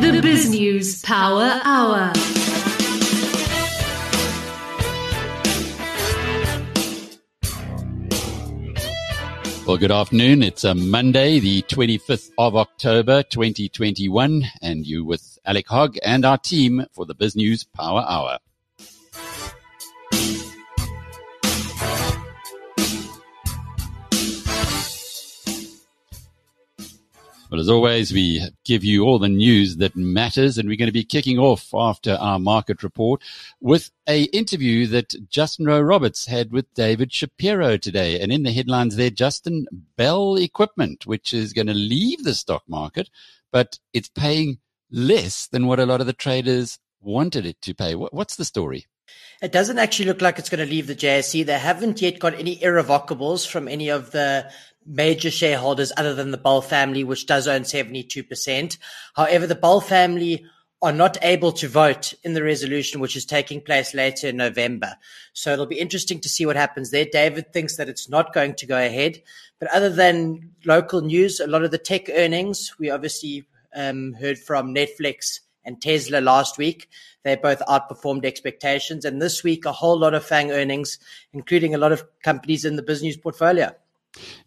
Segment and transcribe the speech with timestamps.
[0.00, 2.12] The Biz News Power Hour.
[9.64, 10.42] Well, good afternoon.
[10.42, 16.36] It's a Monday, the 25th of October, 2021, and you with Alec Hogg and our
[16.36, 18.38] team for the Biz News Power Hour.
[27.52, 30.90] Well, as always, we give you all the news that matters, and we're going to
[30.90, 33.20] be kicking off after our market report
[33.60, 38.18] with a interview that Justin Rowe Roberts had with David Shapiro today.
[38.18, 39.66] And in the headlines there, Justin
[39.98, 43.10] Bell Equipment, which is going to leave the stock market,
[43.50, 44.56] but it's paying
[44.90, 47.94] less than what a lot of the traders wanted it to pay.
[47.94, 48.86] What's the story?
[49.42, 51.44] It doesn't actually look like it's going to leave the JSE.
[51.44, 54.50] They haven't yet got any irrevocables from any of the
[54.86, 58.78] major shareholders other than the Bell family, which does own 72%.
[59.14, 60.44] However, the Bell family
[60.82, 64.96] are not able to vote in the resolution, which is taking place later in November.
[65.32, 67.04] So it'll be interesting to see what happens there.
[67.04, 69.22] David thinks that it's not going to go ahead.
[69.60, 73.46] But other than local news, a lot of the tech earnings, we obviously
[73.76, 76.88] um, heard from Netflix and Tesla last week.
[77.22, 79.04] They both outperformed expectations.
[79.04, 80.98] And this week, a whole lot of FANG earnings,
[81.32, 83.72] including a lot of companies in the business portfolio.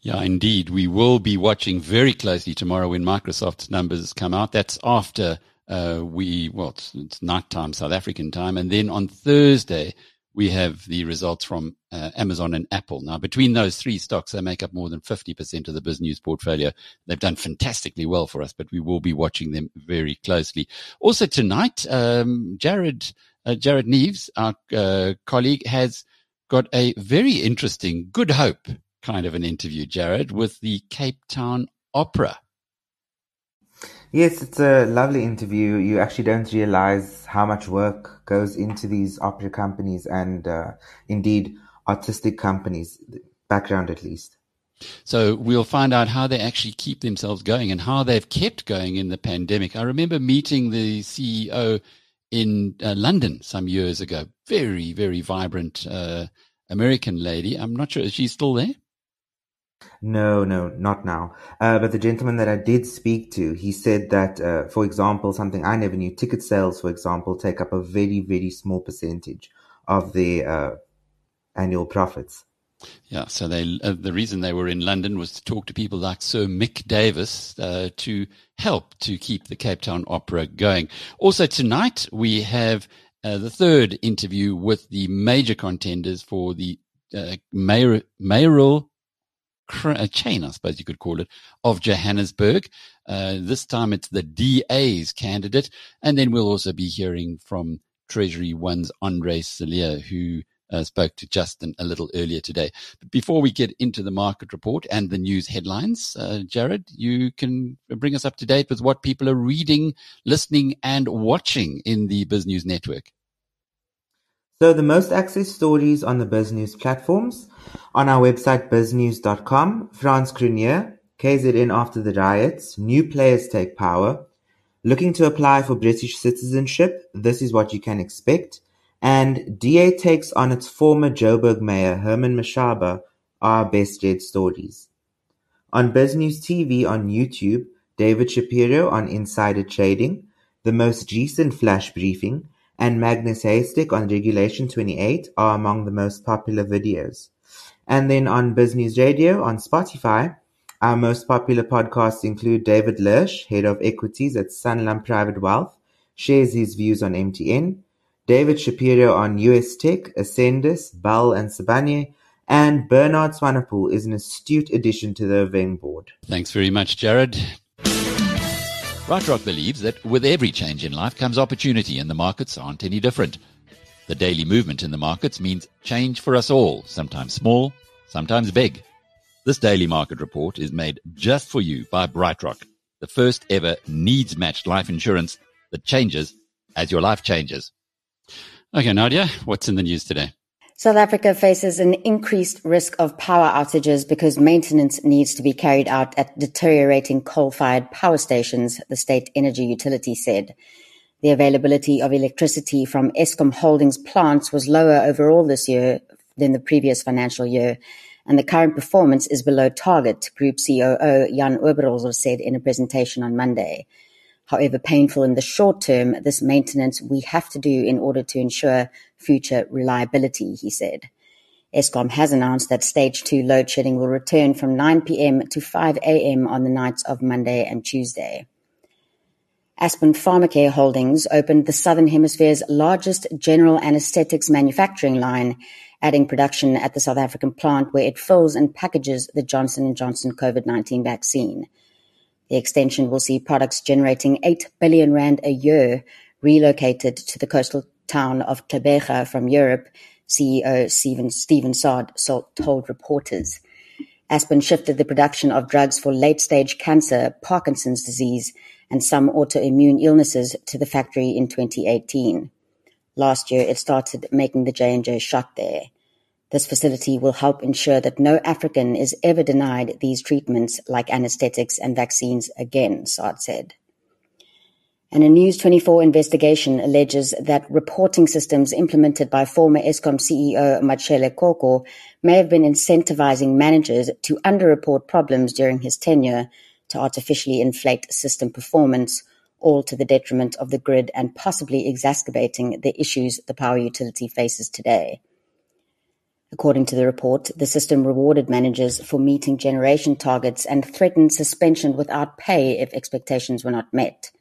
[0.01, 0.69] Yeah, indeed.
[0.69, 4.51] We will be watching very closely tomorrow when Microsoft's numbers come out.
[4.51, 8.57] That's after uh, we, well, it's, it's nighttime, South African time.
[8.57, 9.95] And then on Thursday,
[10.35, 13.01] we have the results from uh, Amazon and Apple.
[13.01, 16.71] Now, between those three stocks, they make up more than 50% of the business portfolio.
[17.07, 20.67] They've done fantastically well for us, but we will be watching them very closely.
[20.99, 23.13] Also tonight, um, Jared,
[23.45, 26.03] uh, Jared Neves, our uh, colleague, has
[26.49, 28.67] got a very interesting Good Hope
[29.05, 32.39] kind of an interview, Jared, with the Cape Town Opera.
[34.11, 35.75] Yes, it's a lovely interview.
[35.75, 40.71] You actually don't realize how much work goes into these opera companies and uh,
[41.07, 41.55] indeed
[41.87, 42.99] artistic companies,
[43.47, 44.37] background at least.
[45.03, 48.95] So we'll find out how they actually keep themselves going and how they've kept going
[48.95, 49.75] in the pandemic.
[49.75, 51.79] I remember meeting the CEO
[52.31, 54.25] in uh, London some years ago.
[54.47, 56.25] Very, very vibrant uh,
[56.69, 57.55] American lady.
[57.55, 58.03] I'm not sure.
[58.03, 58.73] Is she still there?
[60.01, 61.33] No, no, not now.
[61.59, 65.33] Uh, but the gentleman that I did speak to, he said that, uh, for example,
[65.33, 69.49] something I never knew, ticket sales, for example, take up a very, very small percentage
[69.87, 70.71] of the uh,
[71.55, 72.45] annual profits.
[73.05, 75.97] Yeah, so they uh, the reason they were in London was to talk to people
[75.97, 78.27] like Sir Mick Davis uh, to
[78.59, 80.89] help to keep the Cape Town Opera going.
[81.17, 82.87] Also tonight we have
[83.23, 86.77] uh, the third interview with the major contenders for the
[87.53, 88.91] mayor, mayoral
[89.85, 91.27] a chain, I suppose you could call it,
[91.63, 92.67] of Johannesburg.
[93.07, 95.69] Uh, this time it's the DA's candidate.
[96.01, 101.75] And then we'll also be hearing from TreasuryONE's Andre Cilliers, who uh, spoke to Justin
[101.79, 102.71] a little earlier today.
[102.99, 107.31] But before we get into the market report and the news headlines, uh, Jared, you
[107.31, 109.93] can bring us up to date with what people are reading,
[110.25, 113.11] listening, and watching in the Biz News Network.
[114.61, 117.49] So the most accessed stories on the BizNews platforms
[117.93, 124.25] on our website biznews.com, Frans Cronje, KZN after the riots, new players take power,
[124.81, 128.61] looking to apply for British citizenship, this is what you can expect,
[129.01, 133.01] and DA takes on its former Joburg mayor Herman Mashaba
[133.41, 134.87] are best read stories.
[135.73, 137.65] On BizNews TV on YouTube,
[137.97, 140.27] David Shapiro on insider trading,
[140.63, 146.25] the most recent flash briefing, and Magnus Heystek on Regulation 28 are among the most
[146.25, 147.29] popular videos.
[147.87, 150.35] And then on BizNews Radio on Spotify,
[150.81, 155.75] our most popular podcasts include David Lersch, head of equities at Sanlam Private Wealth,
[156.15, 157.77] shares his views on MTN,
[158.27, 162.13] David Shapiro on US Tech, Ascendis, Bell and Sibanye,
[162.47, 166.11] and Bernard Swanepoel is an astute addition to the Veng board.
[166.25, 167.37] Thanks very much, Jared.
[169.05, 172.99] BrightRock believes that with every change in life comes opportunity, and the markets aren't any
[172.99, 173.37] different.
[174.07, 177.71] The daily movement in the markets means change for us all, sometimes small,
[178.07, 178.81] sometimes big.
[179.45, 182.63] This daily market report is made just for you by BrightRock,
[182.99, 185.37] the first ever needs matched life insurance
[185.69, 186.33] that changes
[186.75, 187.71] as your life changes.
[188.73, 190.33] Okay, Nadia, what's in the news today?
[190.77, 195.87] South Africa faces an increased risk of power outages because maintenance needs to be carried
[195.87, 200.53] out at deteriorating coal-fired power stations, the state energy utility said.
[201.21, 206.01] The availability of electricity from Eskom Holdings plants was lower overall this year
[206.35, 207.77] than the previous financial year,
[208.25, 213.23] and the current performance is below target, Group COO Jan Oberholzer said in a presentation
[213.23, 213.85] on Monday.
[214.45, 218.39] However painful in the short term, this maintenance we have to do in order to
[218.39, 221.09] ensure future reliability, he said.
[221.73, 225.41] Eskom has announced that stage two load shedding will return from 9 p.m.
[225.49, 226.47] to 5 a.m.
[226.47, 228.47] on the nights of Monday and Tuesday.
[229.77, 235.57] Aspen Pharmacare Holdings opened the Southern Hemisphere's largest general anesthetics manufacturing line,
[236.01, 239.95] adding production at the South African plant where it fills and packages the Johnson &
[239.95, 241.67] Johnson COVID-19 vaccine.
[242.49, 246.03] The extension will see products generating 8 billion rand a year
[246.41, 249.87] relocated to the coastal town of Gqeberha from Europe,
[250.27, 252.11] CEO Stephen, Stephen Saad
[252.55, 253.59] told reporters.
[254.29, 258.53] Aspen shifted the production of drugs for late-stage cancer, Parkinson's disease,
[258.89, 262.49] and some autoimmune illnesses to the factory in 2018.
[263.15, 265.83] Last year, it started making the J&J shot there.
[266.55, 271.77] This facility will help ensure that no African is ever denied these treatments like anesthetics
[271.77, 273.73] and vaccines again, Saad said.
[275.11, 281.35] And a News 24 investigation alleges that reporting systems implemented by former Eskom CEO Matshela
[281.35, 281.83] Koko
[282.23, 286.49] may have been incentivizing managers to underreport problems during his tenure
[286.87, 289.23] to artificially inflate system performance,
[289.59, 294.29] all to the detriment of the grid and possibly exacerbating the issues the power utility
[294.29, 295.19] faces today.
[296.55, 301.97] According to the report, the system rewarded managers for meeting generation targets and threatened suspension
[301.97, 304.31] without pay if expectations were not met.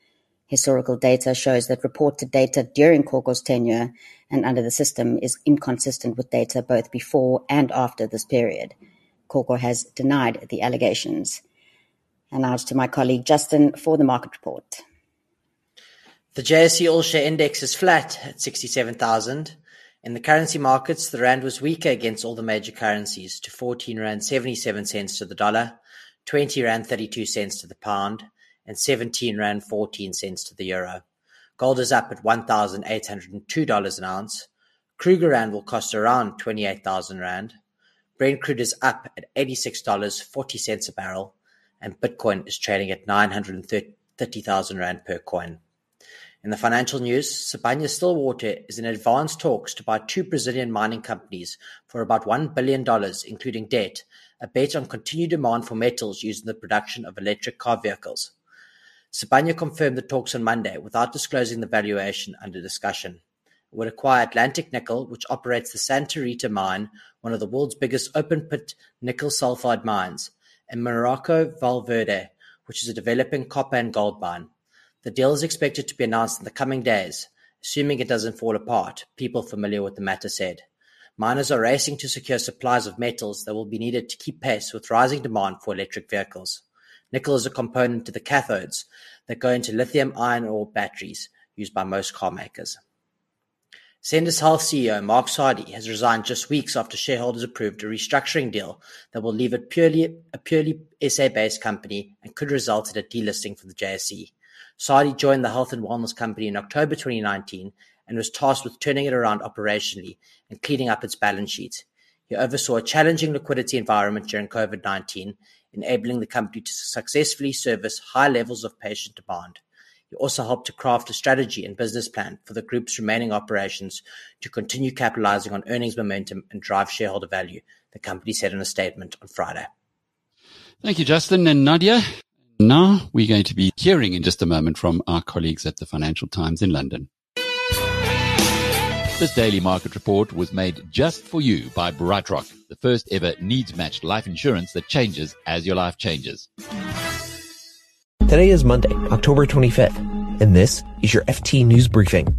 [0.46, 3.92] Historical data shows that reported data during Koko's tenure
[4.30, 8.74] and under the system is inconsistent with data both before and after this period.
[9.26, 11.42] Koko has denied the allegations.
[12.30, 14.82] And now to my colleague Justin for the market report.
[16.34, 19.56] The JSE All Share Index is flat at 67,000.
[20.04, 23.98] In the currency markets, the rand was weaker against all the major currencies to 14
[23.98, 25.80] rand 77 cents to the dollar,
[26.26, 28.26] 20 rand 32 cents to the pound,
[28.66, 31.00] and 17 rand 14 cents to the euro.
[31.56, 34.48] Gold is up at $1,802 an ounce.
[34.98, 37.54] Krugerrand will cost around 28,000 rand.
[38.18, 41.34] Brent crude is up at $86.40 a barrel,
[41.80, 45.60] and Bitcoin is trading at 930,000 rand per coin.
[46.44, 51.56] In the financial news, Sibanye-Stillwater is in advanced talks to buy two Brazilian mining companies
[51.86, 52.84] for about $1 billion,
[53.26, 54.02] including debt,
[54.42, 58.32] a bet on continued demand for metals used in the production of electric car vehicles.
[59.10, 63.22] Sibanye confirmed the talks on Monday without disclosing the valuation under discussion.
[63.46, 66.90] It would acquire Atlantic Nickel, which operates the Santa Rita mine,
[67.22, 70.30] one of the world's biggest open-pit nickel sulfide mines,
[70.68, 72.28] and Mineração Vale Verde,
[72.66, 74.50] which is a developing copper and gold mine.
[75.04, 77.28] The deal is expected to be announced in the coming days,
[77.62, 80.62] assuming it doesn't fall apart, people familiar with the matter said.
[81.18, 84.72] Miners are racing to secure supplies of metals that will be needed to keep pace
[84.72, 86.62] with rising demand for electric vehicles.
[87.12, 88.86] Nickel is a component to the cathodes
[89.28, 92.78] that go into lithium-ion ore batteries used by most car makers.
[94.02, 98.80] Ascendis Health CEO Mark Sardi has resigned just weeks after shareholders approved a restructuring deal
[99.12, 103.58] that will leave it purely a purely SA-based company and could result in a delisting
[103.58, 104.32] from the JSE.
[104.76, 107.72] Sardi joined the health and wellness company in October 2019
[108.06, 110.18] and was tasked with turning it around operationally
[110.50, 111.84] and cleaning up its balance sheet.
[112.26, 115.34] He oversaw a challenging liquidity environment during COVID-19
[115.74, 119.60] enabling the company to successfully service high levels of patient demand.
[120.10, 124.02] He also helped to craft a strategy and business plan for the group's remaining operations
[124.40, 127.60] to continue capitalizing on earnings momentum and drive shareholder value,
[127.92, 129.66] the company said in a statement on Friday.
[130.82, 132.02] Thank you, Justin and Nadia.
[132.64, 135.84] Now we're going to be hearing in just a moment from our colleagues at the
[135.84, 137.10] Financial Times in London.
[139.18, 143.76] This daily market report was made just for you by BrightRock, the first ever needs
[143.76, 146.48] matched life insurance that changes as your life changes.
[148.20, 152.34] Today is Monday, October 25th, and this is your FT News Briefing.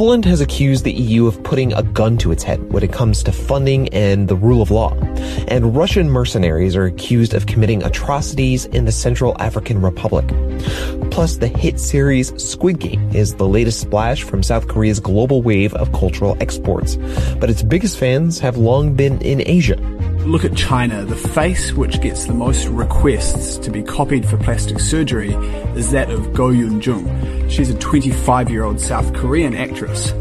[0.00, 3.22] Poland has accused the EU of putting a gun to its head when it comes
[3.22, 4.94] to funding and the rule of law.
[5.46, 10.26] And Russian mercenaries are accused of committing atrocities in the Central African Republic.
[11.10, 15.74] Plus, the hit series Squid Game is the latest splash from South Korea's global wave
[15.74, 16.96] of cultural exports.
[17.38, 19.76] But its biggest fans have long been in Asia.
[20.26, 21.04] Look at China.
[21.04, 25.32] The face which gets the most requests to be copied for plastic surgery
[25.74, 27.48] is that of Go Yoon Jung.
[27.48, 30.12] She's a 25 year old South Korean actress.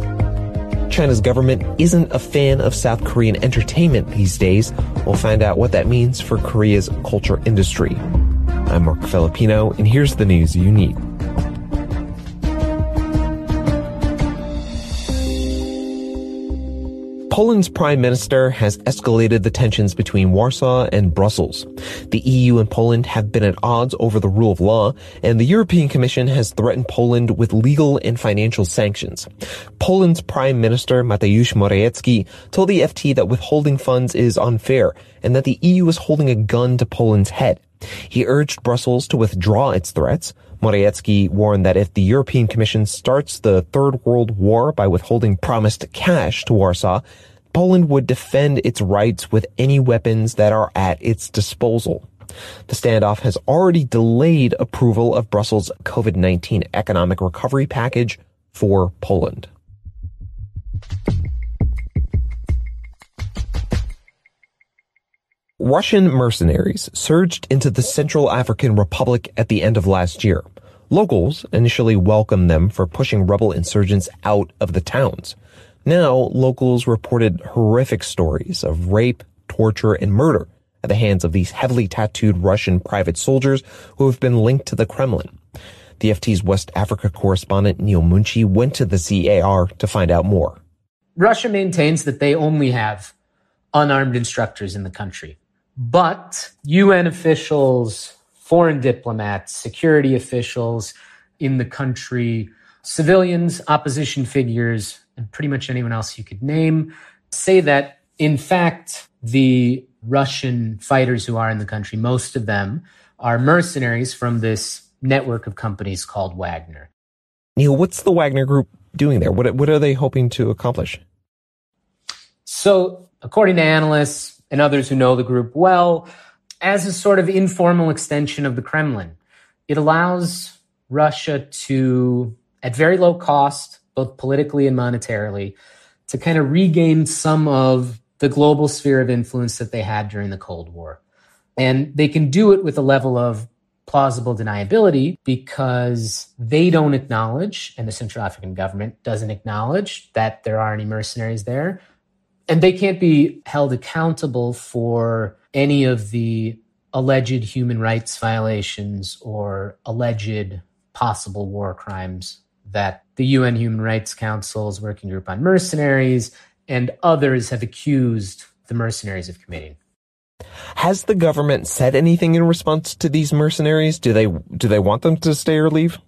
[0.89, 4.73] China's government isn't a fan of South Korean entertainment these days.
[5.05, 7.95] We'll find out what that means for Korea's culture industry.
[8.69, 10.97] I'm Marc Filippino, and here's the news you need.
[17.39, 21.65] Poland's prime minister has escalated the tensions between Warsaw and Brussels.
[22.09, 24.91] The EU and Poland have been at odds over the rule of law,
[25.23, 29.25] and the European Commission has threatened Poland with legal and financial sanctions.
[29.79, 34.93] Poland's prime minister, Mateusz Morawiecki, told the FT that withholding funds is unfair
[35.23, 37.61] and that the EU is holding a gun to Poland's head.
[38.09, 40.33] He urged Brussels to withdraw its threats.
[40.61, 45.85] Morawiecki warned that if the European Commission starts the Third World War by withholding promised
[45.93, 46.99] cash to Warsaw,
[47.53, 52.07] Poland would defend its rights with any weapons that are at its disposal.
[52.67, 58.19] The standoff has already delayed approval of Brussels' COVID-19 economic recovery package
[58.53, 59.47] for Poland.
[65.61, 70.43] Russian mercenaries surged into the Central African Republic at the end of last year.
[70.89, 75.35] Locals initially welcomed them for pushing rebel insurgents out of the towns.
[75.85, 80.47] Now, locals reported horrific stories of rape, torture, and murder
[80.83, 83.63] at the hands of these heavily tattooed Russian private soldiers
[83.97, 85.37] who have been linked to the Kremlin.
[85.99, 90.59] The FT's West Africa correspondent Neil Munshi went to the CAR to find out more.
[91.15, 93.13] Russia maintains that they only have
[93.73, 95.37] unarmed instructors in the country.
[95.77, 100.93] But UN officials, foreign diplomats, security officials
[101.39, 102.49] in the country,
[102.83, 106.93] civilians, opposition figures, and pretty much anyone else you could name
[107.31, 112.83] say that, in fact, the Russian fighters who are in the country, most of them
[113.19, 116.89] are mercenaries from this network of companies called Wagner.
[117.55, 119.31] Neil, what's the Wagner Group doing there?
[119.31, 120.99] What, what are they hoping to accomplish?
[122.45, 126.07] So, according to analysts, and others who know the group well
[126.61, 129.15] as a sort of informal extension of the Kremlin.
[129.67, 130.57] It allows
[130.89, 135.55] Russia to, at very low cost, both politically and monetarily,
[136.07, 140.29] to kind of regain some of the global sphere of influence that they had during
[140.29, 141.01] the Cold War.
[141.57, 143.47] And they can do it with a level of
[143.85, 150.59] plausible deniability because they don't acknowledge, and the Central African government doesn't acknowledge that there
[150.59, 151.81] are any mercenaries there
[152.49, 156.59] and they can't be held accountable for any of the
[156.91, 160.59] alleged human rights violations or alleged
[160.93, 166.31] possible war crimes that the UN Human Rights Council's Working Group on Mercenaries
[166.67, 169.75] and others have accused the mercenaries of committing.
[170.75, 173.99] Has the government said anything in response to these mercenaries?
[173.99, 175.99] Do they do they want them to stay or leave?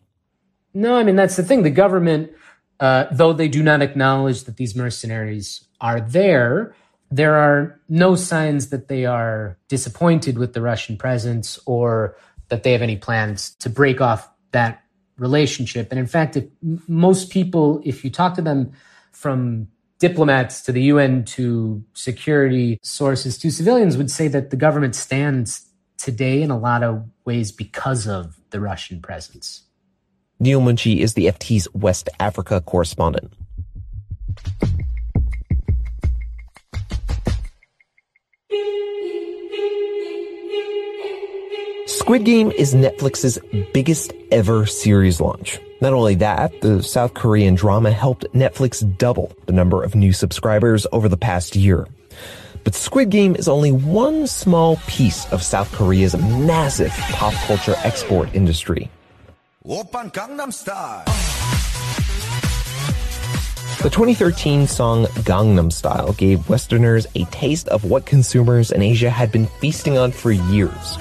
[0.73, 1.63] No, I mean that's the thing.
[1.63, 2.31] The government,
[2.79, 6.73] uh, though they do not acknowledge that these mercenaries are there,
[7.09, 12.15] there are no signs that they are disappointed with the Russian presence or
[12.47, 14.83] that they have any plans to break off that
[15.21, 15.91] relationship.
[15.91, 16.45] And in fact, if
[16.87, 18.71] most people, if you talk to them
[19.11, 19.67] from
[19.99, 25.67] diplomats to the UN to security sources to civilians, would say that the government stands
[25.97, 29.61] today in a lot of ways because of the Russian presence.
[30.39, 33.31] Neil Munshi is the FT's West Africa correspondent.
[42.01, 43.37] Squid Game is Netflix's
[43.73, 45.59] biggest ever series launch.
[45.81, 50.87] Not only that, the South Korean drama helped Netflix double the number of new subscribers
[50.93, 51.87] over the past year.
[52.63, 58.33] But Squid Game is only one small piece of South Korea's massive pop culture export
[58.33, 58.89] industry.
[63.83, 69.31] The 2013 song Gangnam Style gave Westerners a taste of what consumers in Asia had
[69.31, 70.97] been feasting on for years.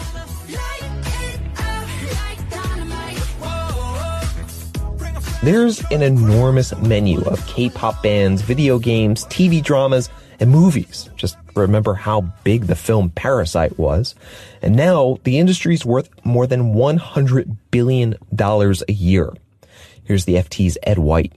[5.42, 11.08] There's an enormous menu of K-pop bands, video games, TV dramas, and movies.
[11.16, 14.14] Just remember how big the film Parasite was.
[14.60, 19.32] And now the industry's worth more than $100 billion a year.
[20.04, 21.32] Here's the FT's Ed White.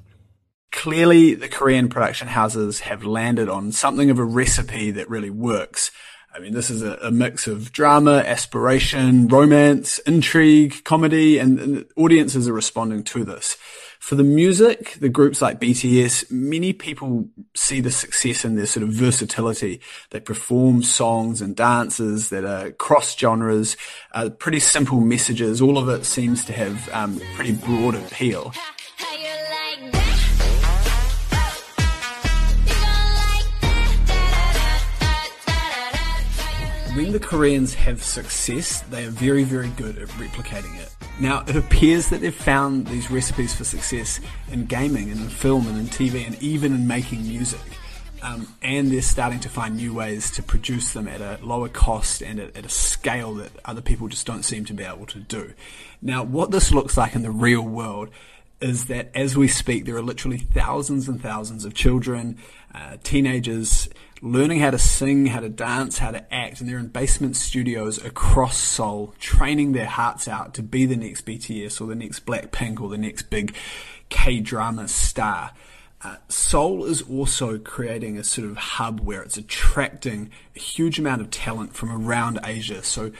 [0.73, 5.91] Clearly, the Korean production houses have landed on something of a recipe that really works.
[6.35, 11.85] I mean, this is a, a mix of drama, aspiration, romance, intrigue, comedy, and, and
[11.95, 13.55] audiences are responding to this.
[14.03, 18.83] For the music, the groups like BTS, many people see the success in their sort
[18.83, 19.79] of versatility.
[20.09, 23.77] They perform songs and dances that are cross genres,
[24.11, 25.61] uh, pretty simple messages.
[25.61, 28.51] All of it seems to have um, pretty broad appeal.
[36.95, 40.95] When the Koreans have success, they are very, very good at replicating it.
[41.19, 44.19] Now, it appears that they've found these recipes for success
[44.51, 47.61] in gaming and in film and in TV and even in making music.
[48.21, 52.21] Um, and they're starting to find new ways to produce them at a lower cost
[52.21, 55.19] and at, at, a scale that other people just don't seem to be able to
[55.19, 55.53] do.
[56.01, 58.09] Now, what this looks like in the real world
[58.63, 62.37] is that as we speak, there are literally thousands and thousands of children,
[62.73, 63.89] uh, teenagers
[64.21, 68.03] learning how to sing, how to dance, how to act, and they're in basement studios
[68.05, 72.79] across Seoul, training their hearts out to be the next BTS or the next Blackpink
[72.79, 73.53] or the next big
[74.07, 75.51] K drama star.
[76.01, 81.21] Uh, Seoul is also creating a sort of hub where it's attracting a huge amount
[81.21, 82.81] of talent from around Asia.
[82.81, 83.11] So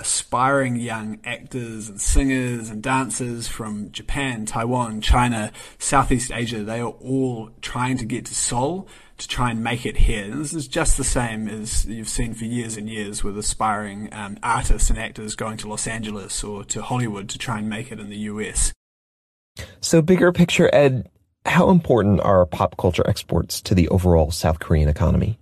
[0.00, 6.88] aspiring young actors and singers and dancers from Japan, Taiwan, China, Southeast Asia, they are
[6.88, 8.88] all trying to get to Seoul
[9.18, 10.24] to try and make it here.
[10.24, 14.08] And this is just the same as you've seen for years and years with aspiring
[14.12, 17.92] um, artists and actors going to Los Angeles or to Hollywood to try and make
[17.92, 18.72] it in the US.
[19.80, 21.10] So, bigger picture, Ed,
[21.44, 25.38] how important are pop culture exports to the overall South Korean economy?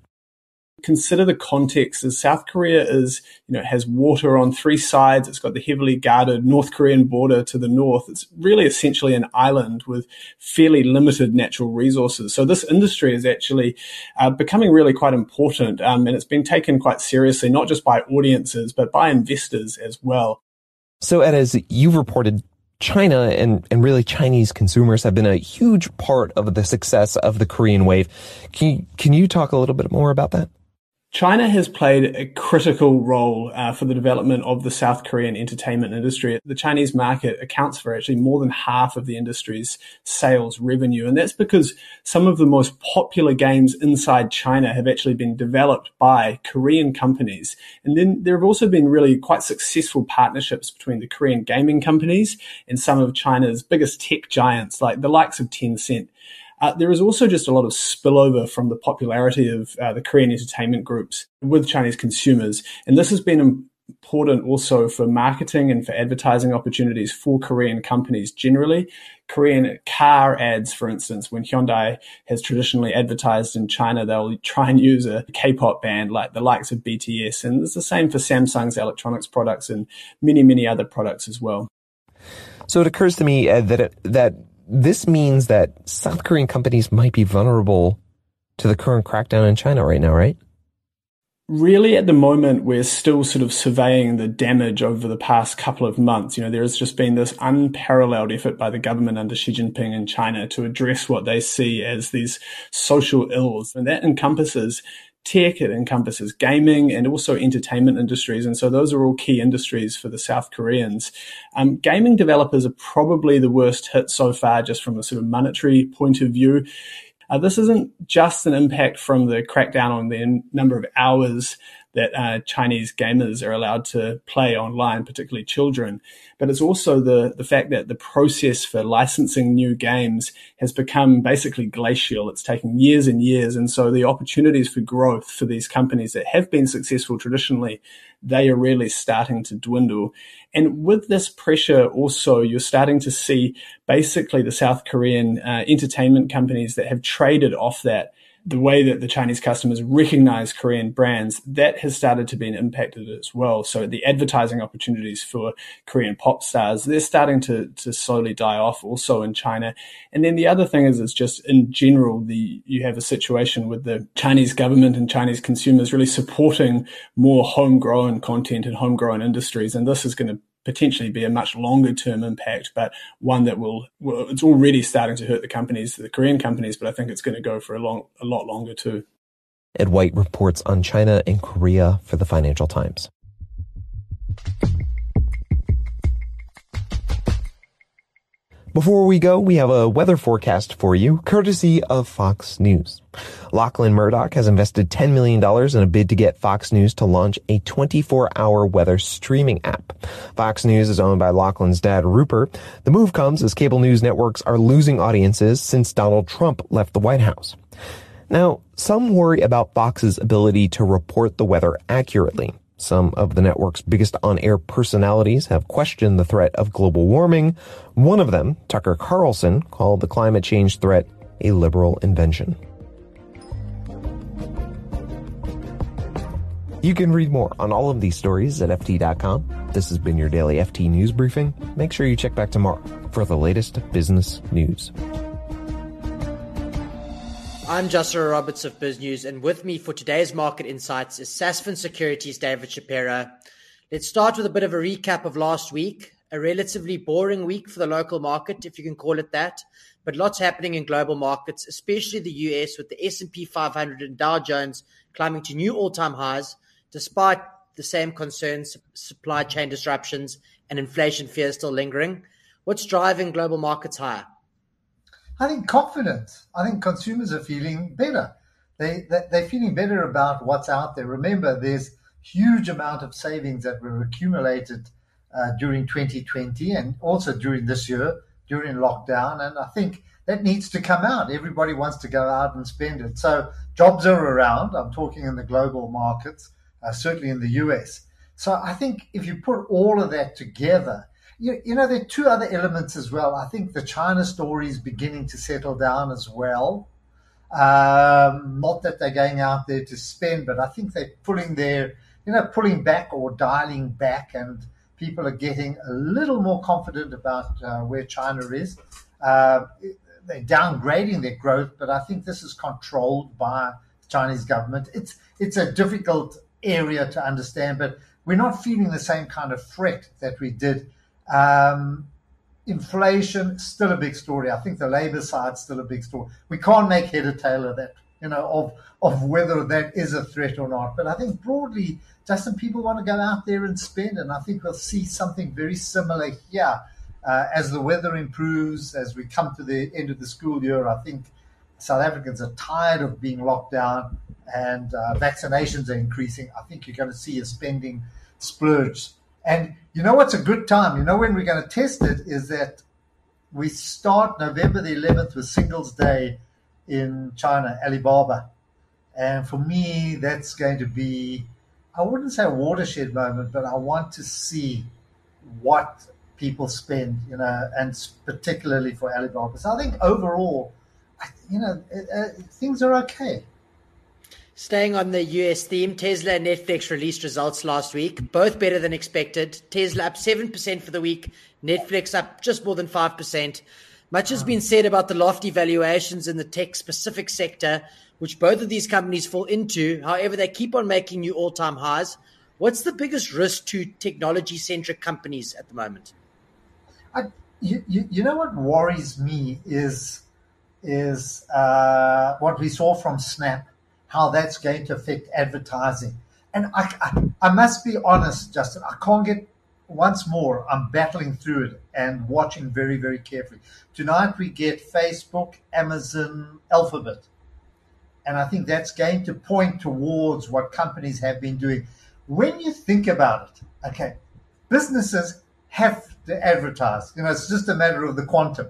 [0.83, 5.29] Consider the context as South Korea is, you know, has water on three sides.
[5.29, 8.05] It's got the heavily guarded North Korean border to the north.
[8.09, 10.07] It's really essentially an island with
[10.39, 12.35] fairly limited natural resources.
[12.35, 13.77] So this industry is actually
[14.19, 15.81] uh, becoming really quite important.
[15.81, 19.99] Um, and it's been taken quite seriously, not just by audiences, but by investors as
[20.03, 20.43] well.
[21.01, 22.43] So Ed, as you've reported,
[22.81, 27.39] China and, and really Chinese consumers have been a huge part of the success of
[27.39, 28.09] the Korean wave.
[28.53, 30.49] Can you, can you talk a little bit more about that?
[31.11, 35.95] China has played a critical role uh, for the development of the South Korean entertainment
[35.95, 36.39] industry.
[36.45, 41.09] The Chinese market accounts for actually more than half of the industry's sales revenue.
[41.09, 41.75] And that's because
[42.05, 47.57] some of the most popular games inside China have actually been developed by Korean companies.
[47.85, 52.37] And then there have also been really quite successful partnerships between the Korean gaming companies
[52.69, 56.09] and some of China's biggest tech giants, like the likes of Tencent.
[56.61, 60.03] Uh, there is also just a lot of spillover from the popularity of uh, the
[60.03, 62.63] Korean entertainment groups with Chinese consumers.
[62.87, 68.31] And this has been important also for marketing and for advertising opportunities for Korean companies
[68.31, 68.91] generally.
[69.29, 74.81] Korean car ads, for instance, when Hyundai has traditionally advertised in China, they'll try and
[74.81, 77.45] use a K-pop band like the likes of BTS.
[77.45, 79.87] And it's the same for Samsung's electronics products and
[80.21, 81.69] many, many other products as well.
[82.67, 84.35] So it occurs to me uh, that it, that
[84.69, 87.99] this means that South Korean companies might be vulnerable
[88.59, 90.37] to the current crackdown in China right now, right?
[91.49, 95.87] Really, at the moment, we're still sort of surveying the damage over the past couple
[95.87, 96.37] of months.
[96.37, 99.95] You know, there has just been this unparalleled effort by the government under Xi Jinping
[99.95, 102.39] in China to address what they see as these
[102.71, 103.75] social ills.
[103.75, 104.83] And that encompasses
[105.25, 108.47] tech, it encompasses gaming and also entertainment industries.
[108.47, 111.13] And so those are all key industries for the South Koreans.
[111.55, 115.29] Um, gaming developers are probably the worst hit so far, just from a sort of
[115.29, 116.65] monetary point of view.
[117.31, 121.59] Uh, this isn't just an impact from the crackdown on the number of hours
[121.95, 126.01] that uh, Chinese gamers are allowed to play online, particularly children.
[126.39, 131.23] But it's also the, the fact that the process for licensing new games has become
[131.23, 132.29] basically glacial.
[132.29, 133.57] It's taken years and years.
[133.57, 137.81] And so the opportunities for growth for these companies that have been successful traditionally,
[138.23, 140.13] they are really starting to dwindle.
[140.53, 146.31] And with this pressure also, you're starting to see basically the South Korean uh, entertainment
[146.31, 148.13] companies that have traded off that
[148.47, 153.09] the way that the Chinese customers recognize Korean brands, that has started to be impacted
[153.09, 153.63] as well.
[153.63, 155.53] So the advertising opportunities for
[155.87, 159.75] Korean pop stars, they're starting to, to slowly die off also in China.
[160.13, 163.69] And then the other thing is, it's just in general, the, you have a situation
[163.69, 169.75] with the Chinese government and Chinese consumers really supporting more homegrown content and homegrown industries.
[169.75, 173.59] And this is going to potentially be a much longer term impact, but one that
[173.59, 177.11] will, well, it's already starting to hurt the companies, the Korean companies, but I think
[177.11, 179.05] it's going to go for a long, a lot longer too.
[179.79, 183.09] Ed White reports on China and Korea for the Financial Times.
[188.79, 193.03] Before we go, we have a weather forecast for you, courtesy of Fox News.
[193.53, 197.41] Lachlan Murdoch has invested $10 million in a bid to get Fox News to launch
[197.49, 200.01] a 24-hour weather streaming app.
[200.37, 202.57] Fox News is owned by Lachlan's dad, Rupert.
[202.85, 207.01] The move comes as cable news networks are losing audiences since Donald Trump left the
[207.01, 207.57] White House.
[208.31, 212.55] Now, some worry about Fox's ability to report the weather accurately.
[212.79, 217.57] Some of the network's biggest on-air personalities have questioned the threat of global warming.
[217.95, 221.07] One of them, Tucker Carlson, called the climate change threat
[221.41, 222.57] a liberal invention.
[226.81, 229.71] You can read more on all of these stories at FT.com.
[229.73, 231.53] This has been your daily FT News Briefing.
[231.77, 234.93] Make sure you check back tomorrow for the latest business news.
[237.69, 241.77] I'm Joshua Roberts of Biz News, and with me for today's market insights is Sasfin
[241.77, 243.31] Securities' David Shapiro.
[243.93, 246.13] Let's start with a bit of a recap of last week.
[246.33, 249.61] A relatively boring week for the local market, if you can call it that,
[250.07, 254.39] but lots happening in global markets, especially the US, with the S&P 500 and Dow
[254.39, 256.57] Jones climbing to new all-time highs,
[256.91, 257.43] despite
[257.77, 260.39] the same concerns, supply chain disruptions,
[260.71, 262.23] and inflation fears still lingering.
[262.65, 264.25] What's driving global markets higher?
[265.41, 266.47] I think confidence.
[266.55, 268.35] I think consumers are feeling better.
[268.79, 271.07] They, they are feeling better about what's out there.
[271.07, 271.91] Remember, there's
[272.23, 274.91] huge amount of savings that were accumulated
[275.35, 280.69] uh, during 2020 and also during this year during lockdown, and I think that needs
[280.71, 281.31] to come out.
[281.31, 283.19] Everybody wants to go out and spend it.
[283.19, 284.75] So jobs are around.
[284.75, 286.51] I'm talking in the global markets,
[286.83, 288.07] uh, certainly in the US.
[288.37, 292.05] So I think if you put all of that together, you, you know, there are
[292.05, 293.35] two other elements as well.
[293.35, 296.89] I think the China story is beginning to settle down as well.
[297.53, 301.95] Um, not that they're going out there to spend, but I think they're pulling their,
[302.27, 307.15] you know, pulling back or dialing back, and people are getting a little more confident
[307.15, 308.77] about uh, where China is.
[309.25, 309.67] Uh,
[310.27, 313.73] they're downgrading their growth, but I think this is controlled by
[314.03, 314.91] the Chinese government.
[314.93, 319.63] It's it's a difficult area to understand, but we're not feeling the same kind of
[319.63, 320.91] threat that we did
[321.33, 322.07] um,
[322.67, 324.51] inflation still a big story.
[324.51, 326.29] I think the labour side's still a big story.
[326.49, 330.13] We can't make head or tail of that, you know, of of whether that is
[330.13, 330.97] a threat or not.
[330.97, 334.41] But I think broadly, Justin, people want to go out there and spend, and I
[334.41, 336.81] think we'll see something very similar here
[337.25, 340.89] uh, as the weather improves, as we come to the end of the school year.
[340.89, 341.27] I think
[341.79, 344.19] South Africans are tired of being locked down,
[344.55, 346.51] and uh, vaccinations are increasing.
[346.59, 348.03] I think you're going to see a spending
[348.41, 349.11] splurge
[349.49, 350.99] and you know what's a good time?
[350.99, 352.83] You know when we're going to test it is that
[353.51, 356.39] we start November the 11th with Singles Day
[356.87, 358.51] in China, Alibaba.
[359.17, 361.47] And for me, that's going to be,
[361.97, 364.85] I wouldn't say a watershed moment, but I want to see
[365.63, 366.07] what
[366.37, 369.57] people spend, you know, and particularly for Alibaba.
[369.57, 370.73] So I think overall,
[371.51, 371.83] you know,
[372.15, 373.45] uh, things are okay.
[374.59, 378.93] Staying on the US theme, Tesla and Netflix released results last week, both better than
[378.93, 379.63] expected.
[379.71, 381.31] Tesla up 7% for the week,
[381.63, 383.63] Netflix up just more than 5%.
[384.11, 387.83] Much has been said about the lofty valuations in the tech specific sector,
[388.19, 390.03] which both of these companies fall into.
[390.03, 392.19] However, they keep on making new all time highs.
[392.59, 396.15] What's the biggest risk to technology centric companies at the moment?
[397.15, 397.27] I,
[397.61, 400.23] you, you, know what worries me is
[400.83, 403.69] is uh, what we saw from Snap
[404.09, 406.15] how that's going to affect advertising.
[406.55, 409.49] And I, I, I must be honest, Justin, I can't get
[409.89, 413.61] once more, I'm battling through it and watching very, very carefully.
[413.95, 417.27] Tonight we get Facebook, Amazon, Alphabet.
[418.27, 421.87] And I think that's going to point towards what companies have been doing.
[422.27, 424.17] When you think about it, okay,
[424.69, 427.13] businesses have to advertise.
[427.17, 428.69] You know, it's just a matter of the quantum.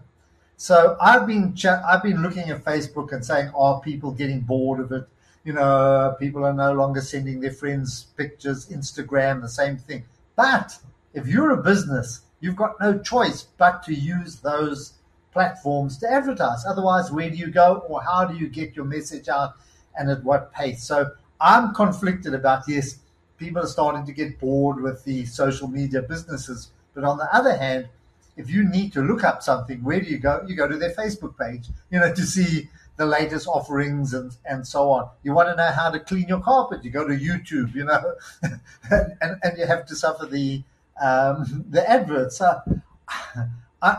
[0.56, 1.54] So I've been
[1.86, 5.08] I've been looking at Facebook and saying, are people getting bored of it?
[5.48, 10.04] You know, people are no longer sending their friends pictures, Instagram, the same thing.
[10.36, 10.76] But
[11.14, 14.92] if you're a business, you've got no choice but to use those
[15.32, 16.66] platforms to advertise.
[16.66, 19.54] Otherwise, where do you go or how do you get your message out
[19.98, 20.84] and at what pace?
[20.84, 22.98] So I'm conflicted about yes,
[23.38, 26.72] people are starting to get bored with the social media businesses.
[26.92, 27.88] But on the other hand,
[28.36, 30.44] if you need to look up something, where do you go?
[30.46, 34.66] You go to their Facebook page, you know, to see the latest offerings and, and
[34.66, 35.08] so on.
[35.22, 38.14] You want to know how to clean your carpet, you go to YouTube, you know,
[38.90, 40.62] and, and you have to suffer the
[41.00, 42.42] um, the adverts.
[42.42, 42.60] I,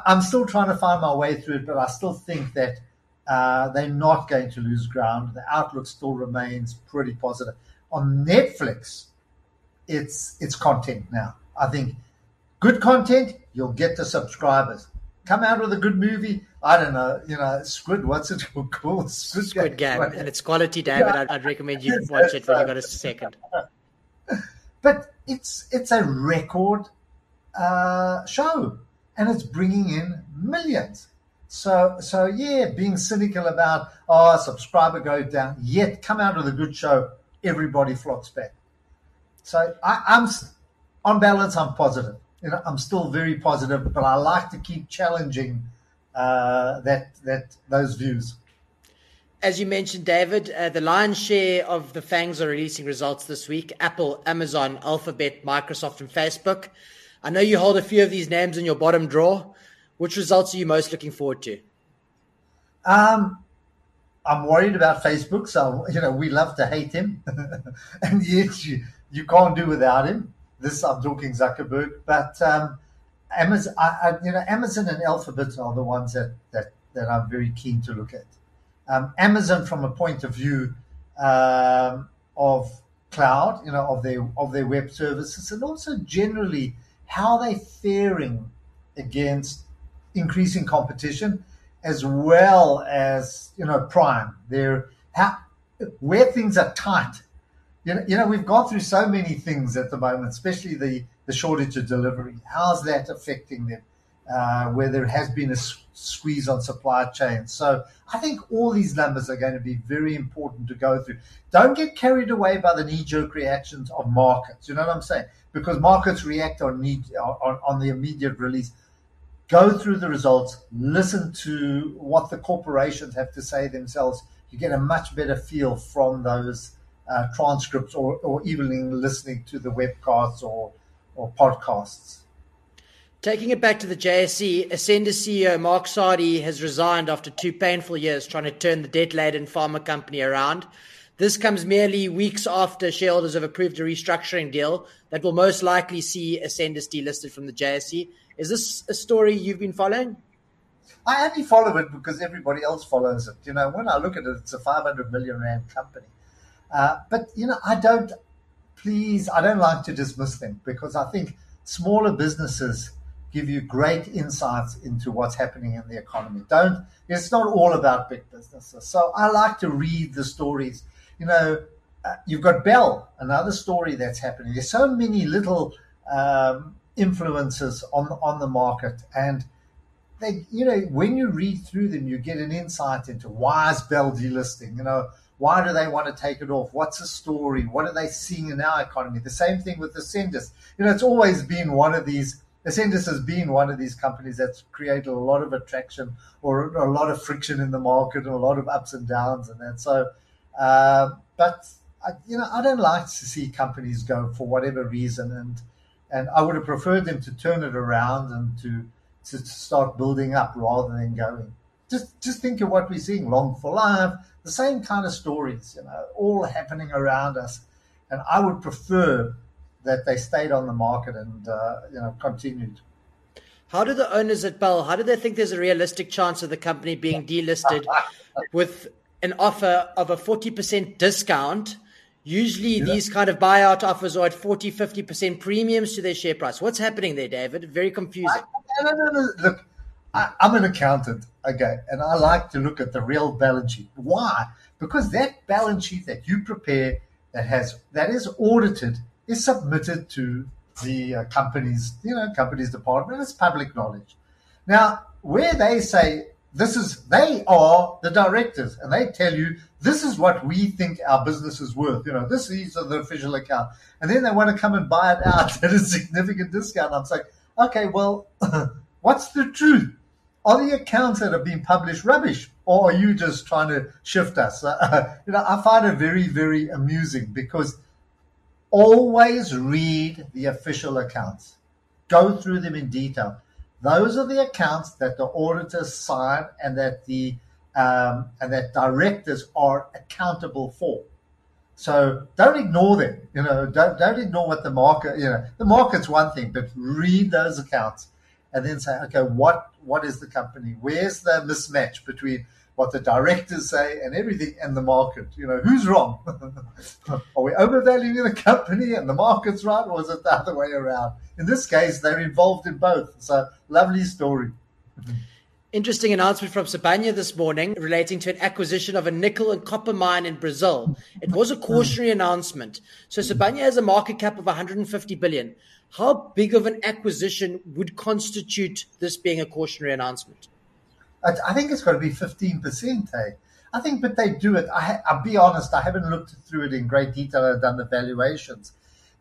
[0.06, 2.82] am still trying to find my way through it, but I still think that
[3.26, 5.34] uh, they're not going to lose ground.
[5.34, 7.56] The outlook still remains pretty positive.
[7.94, 9.06] On Netflix,
[9.88, 11.36] it's it's content now.
[11.60, 11.96] I think
[12.60, 14.88] good content, you'll get the subscribers.
[15.30, 19.12] Come out with a good movie, I don't know, you know, Squid, what's it called?
[19.12, 20.02] Squid, Squid Game.
[20.02, 20.12] Game.
[20.18, 21.06] And it's quality, David.
[21.06, 21.22] Yeah.
[21.22, 23.38] I'd, I'd, recommend you watch it when you got a second.
[24.82, 26.86] But it's it's a record
[27.54, 28.80] uh, show
[29.18, 31.10] and it's bringing in millions.
[31.48, 36.52] So, so yeah, being cynical about, oh, subscriber go down, yet come out with a
[36.52, 37.12] good show,
[37.44, 38.56] everybody flocks back.
[39.44, 40.28] So I, I'm,
[41.06, 42.16] on balance, I'm positive.
[42.42, 45.64] You know, I'm still very positive, but I like to keep challenging
[46.16, 48.36] uh, that that those views.
[49.42, 53.48] As you mentioned, David, uh, the lion's share of the FANGs are releasing results this
[53.48, 56.68] week Apple, Amazon, Alphabet, Microsoft, and Facebook.
[57.24, 59.54] I know you hold a few of these names in your bottom drawer.
[59.98, 61.60] Which results are you most looking forward to?
[62.86, 63.44] Um,
[64.26, 65.48] I'm worried about Facebook.
[65.48, 67.24] So you know, we love to hate him,
[68.02, 70.34] and yet you, you can't do without him.
[70.60, 72.78] This I'm talking Zuckerberg, but um,
[73.36, 77.30] Amazon, I, I, you know, Amazon and Alphabet are the ones that that that I'm
[77.30, 78.26] very keen to look at.
[78.88, 80.74] Um, Amazon, from a point of view
[81.18, 87.38] um, of cloud, you know, of their of their web services, and also generally how
[87.38, 88.50] they're faring
[88.98, 89.62] against
[90.16, 91.44] increasing competition,
[91.84, 94.36] as well as you know, Prime.
[94.50, 95.38] They're how
[96.00, 97.22] where things are tight.
[97.90, 101.06] You know, you know, we've gone through so many things at the moment, especially the
[101.26, 102.36] the shortage of delivery.
[102.46, 103.82] How's that affecting them?
[104.32, 107.52] Uh, where there has been a squeeze on supply chains.
[107.52, 111.18] So I think all these numbers are going to be very important to go through.
[111.50, 114.70] Don't get carried away by the knee-jerk reactions of markets.
[114.70, 115.26] You know what I'm saying?
[115.52, 118.72] Because markets react on need on, on the immediate release.
[119.48, 124.22] Go through the results, listen to what the corporations have to say themselves.
[124.52, 126.76] You get a much better feel from those
[127.10, 130.72] uh, transcripts or, or even listening to the webcasts or,
[131.16, 132.20] or podcasts.
[133.22, 137.98] Taking it back to the JSE, Ascendis CEO Mark Sardi has resigned after two painful
[137.98, 140.66] years trying to turn the debt laden pharma company around.
[141.18, 146.00] This comes merely weeks after shareholders have approved a restructuring deal that will most likely
[146.00, 148.08] see Ascendis delisted from the JSE.
[148.38, 150.16] Is this a story you've been following?
[151.06, 153.36] I only follow it because everybody else follows it.
[153.44, 156.06] You know, when I look at it, it's a 500 million rand company.
[156.72, 158.12] Uh, but, you know, I don't,
[158.76, 162.92] please, I don't like to dismiss them because I think smaller businesses
[163.32, 166.42] give you great insights into what's happening in the economy.
[166.50, 168.88] Don't it's not all about big businesses.
[168.88, 170.84] So I like to read the stories.
[171.18, 171.64] You know,
[172.06, 174.54] uh, you've got Bell, another story that's happening.
[174.54, 175.74] There's so many little
[176.10, 179.44] um, influences on on the market, and
[180.22, 183.82] they, you know, when you read through them, you get an insight into why is
[183.82, 184.78] Bell delisting.
[184.78, 186.70] You know, why do they want to take it off?
[186.74, 187.64] What's the story?
[187.64, 189.20] What are they seeing in our economy?
[189.20, 190.52] The same thing with the Ascendis.
[190.78, 194.38] You know, it's always been one of these Ascendis has been one of these companies
[194.38, 198.34] that's created a lot of attraction or a lot of friction in the market and
[198.34, 199.80] a lot of ups and downs and that.
[199.80, 200.10] So,
[200.60, 201.68] uh, but
[202.06, 205.62] I, you know, I don't like to see companies go for whatever reason, and
[206.12, 208.86] and I would have preferred them to turn it around and to
[209.32, 211.54] to, start building up rather than going.
[211.90, 216.06] Just just think of what we're seeing, Long4Life, the same kind of stories, you know,
[216.16, 217.62] all happening around us,
[218.12, 219.36] and I would prefer
[219.84, 222.82] that they stayed on the market and uh, you know continued.
[223.68, 224.84] How do the owners at Bell?
[224.84, 227.86] How do they think there's a realistic chance of the company being delisted
[228.52, 228.88] with
[229.22, 231.78] an offer of a forty percent discount?
[232.24, 232.86] Usually, yeah.
[232.86, 236.62] these kind of buyout offers are at 40, 50% premiums to their share price.
[236.62, 237.72] What's happening there, David?
[237.72, 238.30] Very confusing.
[238.30, 239.30] I, no, no, no.
[239.40, 239.66] Look,
[240.14, 243.90] I, I'm an accountant, okay, and I like to look at the real balance sheet.
[243.96, 244.46] Why?
[244.80, 247.00] Because that balance sheet that you prepare
[247.34, 250.48] that has that is audited is submitted to
[250.84, 253.22] the uh, company's, you know, company's department.
[253.22, 254.16] It's public knowledge.
[254.66, 260.04] Now, where they say this is, they are the directors, and they tell you this
[260.04, 262.06] is what we think our business is worth.
[262.06, 263.70] You know, this these are the official account,
[264.02, 266.94] and then they want to come and buy it out at a significant discount.
[266.94, 267.24] I'm saying,
[267.58, 268.28] okay, well,
[269.02, 269.94] what's the truth?
[270.50, 274.40] Are the accounts that have been published rubbish, or are you just trying to shift
[274.40, 274.64] us?
[274.64, 277.78] Uh, you know, I find it very, very amusing because
[278.72, 281.58] always read the official accounts.
[282.08, 283.40] Go through them in detail.
[283.84, 287.36] Those are the accounts that the auditors sign and that the
[287.76, 291.04] um, and that directors are accountable for.
[291.76, 293.22] So don't ignore them.
[293.36, 295.20] You know, don't don't ignore what the market.
[295.20, 298.08] You know, the market's one thing, but read those accounts
[298.54, 300.76] and then say, okay, what what is the company?
[300.82, 302.46] Where's the mismatch between
[302.80, 305.28] what the directors say and everything and the market.
[305.36, 306.20] You know, who's wrong?
[307.10, 310.68] Are we overvaluing the company and the market's right, or is it the other way
[310.68, 311.12] around?
[311.38, 313.16] In this case, they're involved in both.
[313.20, 314.52] So, lovely story.
[315.74, 319.94] Interesting announcement from Sibanye this morning relating to an acquisition of a nickel and copper
[319.94, 320.98] mine in Brazil.
[321.22, 322.82] It was a cautionary announcement.
[323.08, 325.54] So Sibanye has a market cap of 150 billion.
[325.92, 330.48] How big of an acquisition would constitute this being a cautionary announcement?
[331.24, 333.36] I, think it's got to be 15%, hey?
[333.74, 334.68] I think, but they do it.
[334.74, 337.44] I, will be honest, I haven't looked through it in great detail.
[337.44, 338.72] I've done the valuations.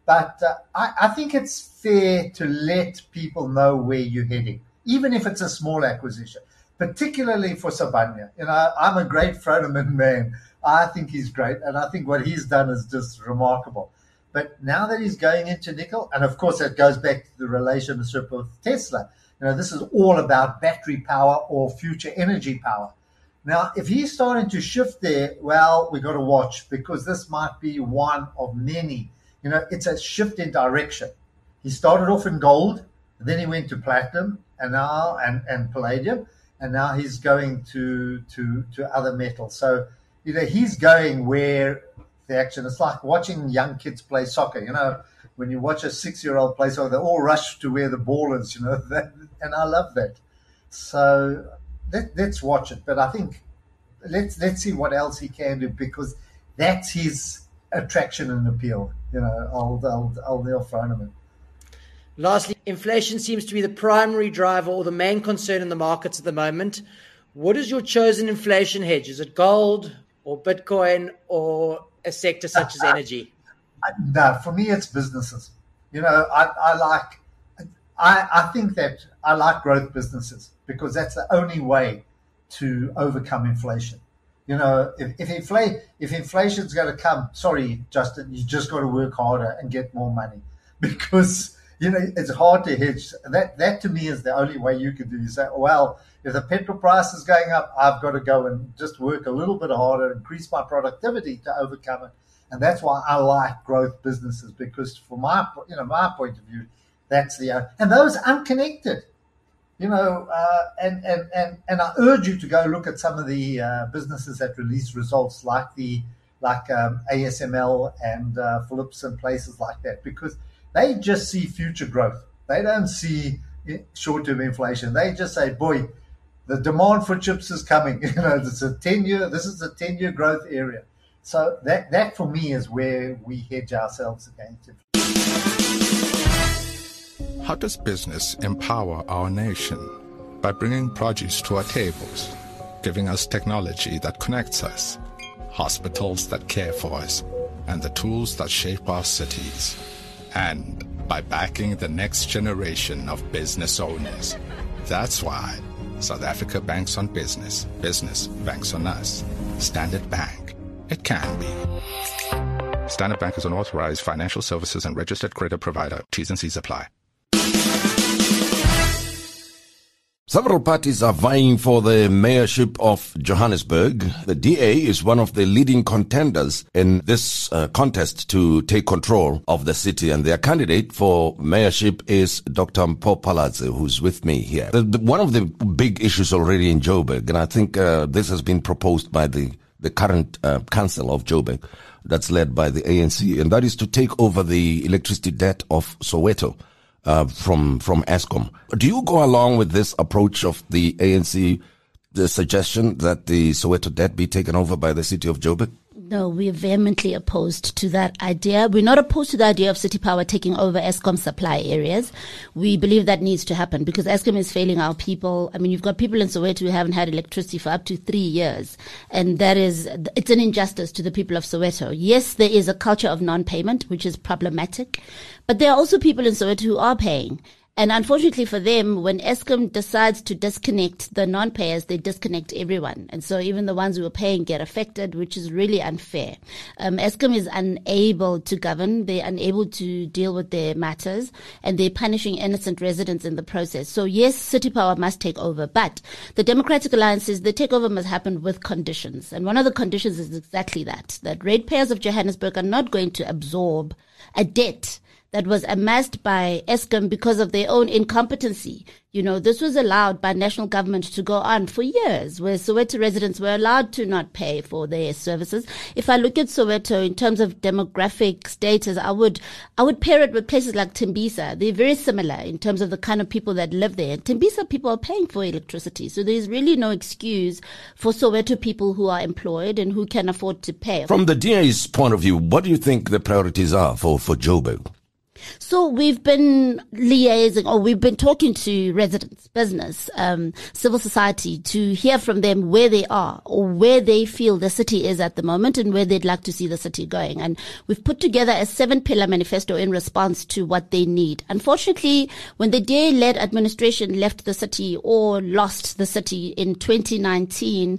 [0.07, 5.13] But uh, I, I, think it's fair to let people know where you're heading, even
[5.13, 6.41] if it's a small acquisition,
[6.79, 8.31] particularly for Sibanye.
[8.39, 10.35] You know, I'm a great Froneman man.
[10.65, 11.59] I think he's great.
[11.63, 13.93] And I think what he's done is just remarkable.
[14.33, 17.49] But now that he's going into nickel, and of course, that goes back to the
[17.49, 19.09] relationship with Tesla.
[19.41, 22.93] You know, this is all about battery power or future energy power.
[23.45, 27.59] Now, if he's starting to shift there, well, we've got to watch because this might
[27.61, 29.11] be one of many.
[29.43, 31.11] You know, it's a shift in direction.
[31.63, 32.85] He started off in gold,
[33.21, 36.27] then he went to platinum, and now and, and palladium,
[36.61, 39.57] and now he's going to to to other metals.
[39.57, 39.87] So,
[40.25, 41.83] you know, he's going where
[42.29, 42.65] the action.
[42.65, 44.61] It's like watching young kids play soccer.
[44.61, 45.01] You know,
[45.37, 48.55] when you watch a six-year-old play soccer, they all rush to where the ball is.
[48.55, 48.81] You know,
[49.41, 50.17] and I love that.
[50.71, 51.45] So
[51.93, 52.83] let, let's watch it.
[52.87, 53.43] But I think
[54.09, 56.15] let's let's see what else he can do because
[56.57, 57.41] that's his
[57.73, 58.93] attraction and appeal.
[59.13, 61.11] You know, old old old Neil Froneman.
[62.17, 66.19] Lastly, inflation seems to be the primary driver or the main concern in the markets
[66.19, 66.83] at the moment.
[67.33, 69.09] What is your chosen inflation hedge?
[69.09, 73.33] Is it gold or Bitcoin or a sector such as energy?
[74.13, 75.53] No, for me, it's businesses.
[75.93, 77.21] You know, I, I like,
[77.97, 82.05] I, I think that I like growth businesses because that's the only way
[82.51, 84.01] to overcome inflation.
[84.49, 88.81] You know, if, if inflation if inflation's going to come, sorry, Justin, you just got
[88.81, 90.41] to work harder and get more money
[90.81, 93.13] because you know it's hard to hedge.
[93.31, 95.19] That that to me is the only way you can do.
[95.19, 98.73] You say, well, if the petrol price is going up, I've got to go and
[98.79, 102.11] just work a little bit harder, increase my productivity to overcome it.
[102.51, 106.45] And that's why I like growth businesses because, from my you know my point of
[106.45, 106.67] view,
[107.09, 109.05] that's the and those unconnected
[109.79, 113.19] you know, uh, and, and, and, and I urge you to go look at some
[113.19, 116.03] of the uh, businesses that release results like the
[116.41, 120.37] like um, ASML and uh, Philips and places like that because
[120.75, 122.25] they just see future growth.
[122.47, 124.93] They don't see eh, short-term inflation.
[124.93, 125.89] They just say, "Boy,
[126.47, 129.29] the demand for chips is coming." You know, it's a ten-year.
[129.29, 130.83] This is a ten-year growth area.
[131.23, 134.71] So that that for me is where we hedge ourselves against
[137.49, 139.79] how does business empower our nation?
[140.43, 142.29] By bringing produce to our tables,
[142.83, 144.99] giving us technology that connects us,
[145.51, 147.25] hospitals that care for us,
[147.67, 149.79] and the tools that shape our cities.
[150.35, 154.37] And by backing the next generation of business owners.
[154.87, 155.59] That's why
[156.01, 157.65] South Africa banks on business.
[157.81, 159.25] Business banks on us.
[159.59, 160.55] Standard Bank.
[160.91, 162.89] It can be.
[162.89, 166.03] Standard Bank is an authorized financial services and registered credit provider.
[166.13, 166.89] T's and C's apply.
[170.31, 174.01] Several parties are vying for the mayorship of Johannesburg.
[174.27, 179.43] The DA is one of the leading contenders in this uh, contest to take control
[179.49, 182.83] of the city, and their candidate for mayorship is Dr.
[182.83, 184.69] Mpho Phalatse, who's with me here.
[184.71, 188.29] The, the, one of the big issues already in Joburg, and I think uh, this
[188.29, 191.65] has been proposed by the, the current uh, council of Joburg,
[192.05, 195.99] that's led by the ANC, and that is to take over the electricity debt of
[196.01, 196.55] Soweto
[197.09, 198.51] uh, from from Eskom.
[198.77, 201.61] Do you go along with this approach of the ANC,
[202.13, 205.73] the suggestion that the Soweto debt be taken over by the city of Joburg?
[206.11, 208.67] No, we're vehemently opposed to that idea.
[208.67, 212.13] We're not opposed to the idea of City Power taking over Eskom supply areas.
[212.55, 215.51] We believe that needs to happen because Eskom is failing our people.
[215.53, 218.17] I mean, you've got people in Soweto who haven't had electricity for up to three
[218.21, 218.79] years.
[219.11, 221.95] And that is, it's an injustice to the people of Soweto.
[221.95, 225.03] Yes, there is a culture of non-payment, which is problematic,
[225.47, 227.39] but there are also people in Soweto who are paying.
[227.79, 233.07] And unfortunately for them, when Eskom decides to disconnect the non-payers, they disconnect everyone.
[233.11, 236.39] And so even the ones who are paying get affected, which is really unfair.
[236.79, 239.07] Um, Eskom is unable to govern.
[239.07, 241.31] They're unable to deal with their matters
[241.63, 243.89] and they're punishing innocent residents in the process.
[243.89, 246.03] So yes, city power must take over, but
[246.35, 249.33] the Democratic Alliance says the takeover must happen with conditions.
[249.33, 253.13] And one of the conditions is exactly that, that ratepayers of Johannesburg are not going
[253.13, 253.95] to absorb
[254.35, 254.99] a debt
[255.31, 258.87] that was amassed by Eskom because of their own incompetency.
[259.13, 263.01] You know, this was allowed by national government to go on for years, where Soweto
[263.01, 265.67] residents were allowed to not pay for their services.
[265.97, 269.41] If I look at Soweto in terms of demographic status, I would,
[269.77, 271.59] I would pair it with places like Tembisa.
[271.59, 274.19] They're very similar in terms of the kind of people that live there.
[274.19, 276.09] Tembisa people are paying for electricity.
[276.09, 277.61] So there's really no excuse
[277.97, 281.07] for Soweto people who are employed and who can afford to pay.
[281.07, 284.37] From the DA's point of view, what do you think the priorities are for, for
[284.37, 284.87] Joburg?
[285.59, 291.95] So we've been liaising, or we've been talking to residents, business, um, civil society to
[291.95, 295.43] hear from them where they are or where they feel the city is at the
[295.43, 297.41] moment and where they'd like to see the city going.
[297.41, 301.45] And we've put together a seven pillar manifesto in response to what they need.
[301.49, 307.99] Unfortunately, when the DA led administration left the city or lost the city in 2019,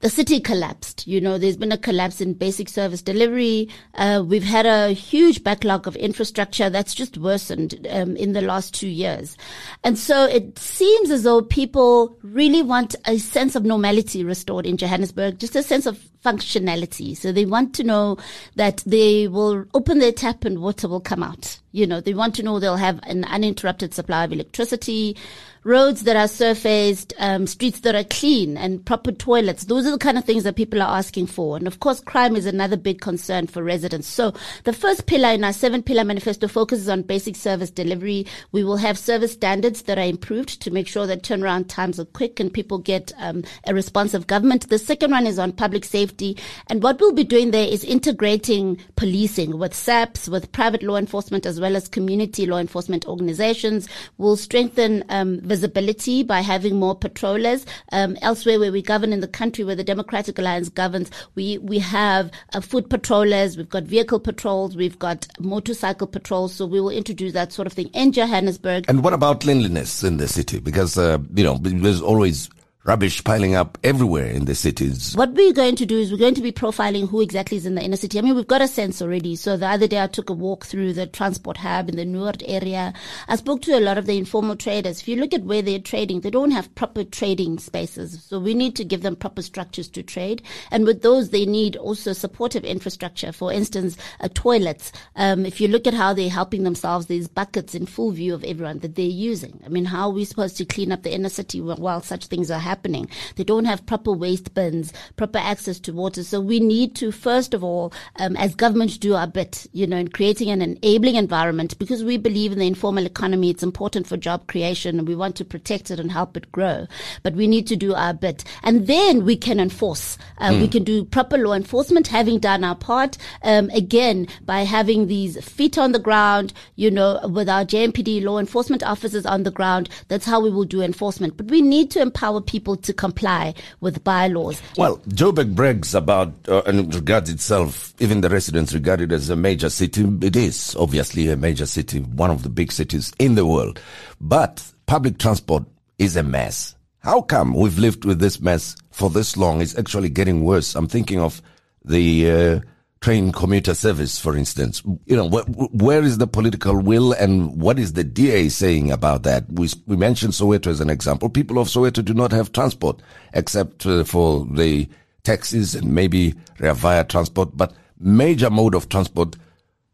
[0.00, 1.06] the city collapsed.
[1.06, 3.68] You know, there's been a collapse in basic service delivery.
[3.94, 8.74] Uh, we've had a huge backlog of infrastructure that's just worsened um, in the last
[8.74, 9.36] two years.
[9.82, 14.76] And so it seems as though people really want a sense of normality restored in
[14.76, 17.16] Johannesburg, just a sense of functionality.
[17.16, 18.18] So they want to know
[18.56, 21.58] that they will open their tap and water will come out.
[21.72, 25.16] You know, they want to know they'll have an uninterrupted supply of electricity,
[25.64, 29.64] roads that are surfaced, um, streets that are clean and proper toilets.
[29.64, 31.56] Those are the kind of things that people are asking for.
[31.56, 34.08] And of course, crime is another big concern for residents.
[34.08, 34.32] So
[34.64, 38.26] the first pillar in our seven pillar manifesto focuses on basic service delivery.
[38.52, 42.06] We will have service standards that are improved to make sure that turnaround times are
[42.06, 44.68] quick and people get um, a responsive government.
[44.68, 46.38] The second one is on public safety.
[46.68, 51.44] And what we'll be doing there is integrating policing with SAPS, with private law enforcement,
[51.44, 53.88] as well as community law enforcement organizations.
[54.18, 57.66] We'll strengthen um, visibility by having more patrollers.
[57.92, 61.78] Um, elsewhere where we govern in the country, where the Democratic Alliance governs, we, we
[61.78, 66.54] have uh, foot patrollers, we've got vehicle patrols, we've got motorcycle patrols.
[66.54, 68.84] So we will introduce that sort of thing in Johannesburg.
[68.88, 70.58] And what about cleanliness in the city?
[70.60, 72.50] Because, uh, you know, there's always
[72.88, 75.14] rubbish piling up everywhere in the cities.
[75.14, 77.74] What we're going to do is we're going to be profiling who exactly is in
[77.74, 78.18] the inner city.
[78.18, 79.36] I mean, we've got a sense already.
[79.36, 82.42] So the other day I took a walk through the transport hub in the Noord
[82.46, 82.94] area.
[83.28, 85.02] I spoke to a lot of the informal traders.
[85.02, 88.24] If you look at where they're trading, they don't have proper trading spaces.
[88.24, 90.40] So we need to give them proper structures to trade.
[90.70, 93.32] And with those, they need also supportive infrastructure.
[93.32, 94.92] For instance, uh, toilets.
[95.14, 98.44] Um, if you look at how they're helping themselves, there's buckets in full view of
[98.44, 99.60] everyone that they're using.
[99.66, 102.50] I mean, how are we supposed to clean up the inner city while such things
[102.50, 102.77] are happening?
[102.78, 103.08] Happening.
[103.34, 106.22] They don't have proper waste bins, proper access to water.
[106.22, 109.96] So we need to, first of all, um, as governments do our bit, you know,
[109.96, 113.50] in creating an enabling environment because we believe in the informal economy.
[113.50, 116.86] It's important for job creation and we want to protect it and help it grow.
[117.24, 118.44] But we need to do our bit.
[118.62, 120.16] And then we can enforce.
[120.38, 120.60] Uh, mm.
[120.60, 123.18] We can do proper law enforcement, having done our part.
[123.42, 128.38] Um, again, by having these feet on the ground, you know, with our JMPD law
[128.38, 131.36] enforcement officers on the ground, that's how we will do enforcement.
[131.36, 134.60] But we need to empower people people to comply with bylaws.
[134.76, 139.36] Well, Joburg brags about uh, and regards itself, even the residents regard it as a
[139.36, 140.04] major city.
[140.20, 143.80] It is obviously a major city, one of the big cities in the world.
[144.20, 145.64] But public transport
[145.98, 146.74] is a mess.
[147.00, 149.62] How come we've lived with this mess for this long?
[149.62, 150.74] It's actually getting worse.
[150.74, 151.40] I'm thinking of
[151.84, 152.60] the uh,
[153.00, 154.82] train commuter service, for instance.
[155.06, 159.22] You know, wh- where is the political will and what is the DA saying about
[159.22, 159.44] that?
[159.50, 161.28] We, we mentioned Soweto as an example.
[161.28, 163.00] People of Soweto do not have transport
[163.32, 164.88] except uh, for the
[165.22, 169.36] taxis and maybe Vaya transport, but major mode of transport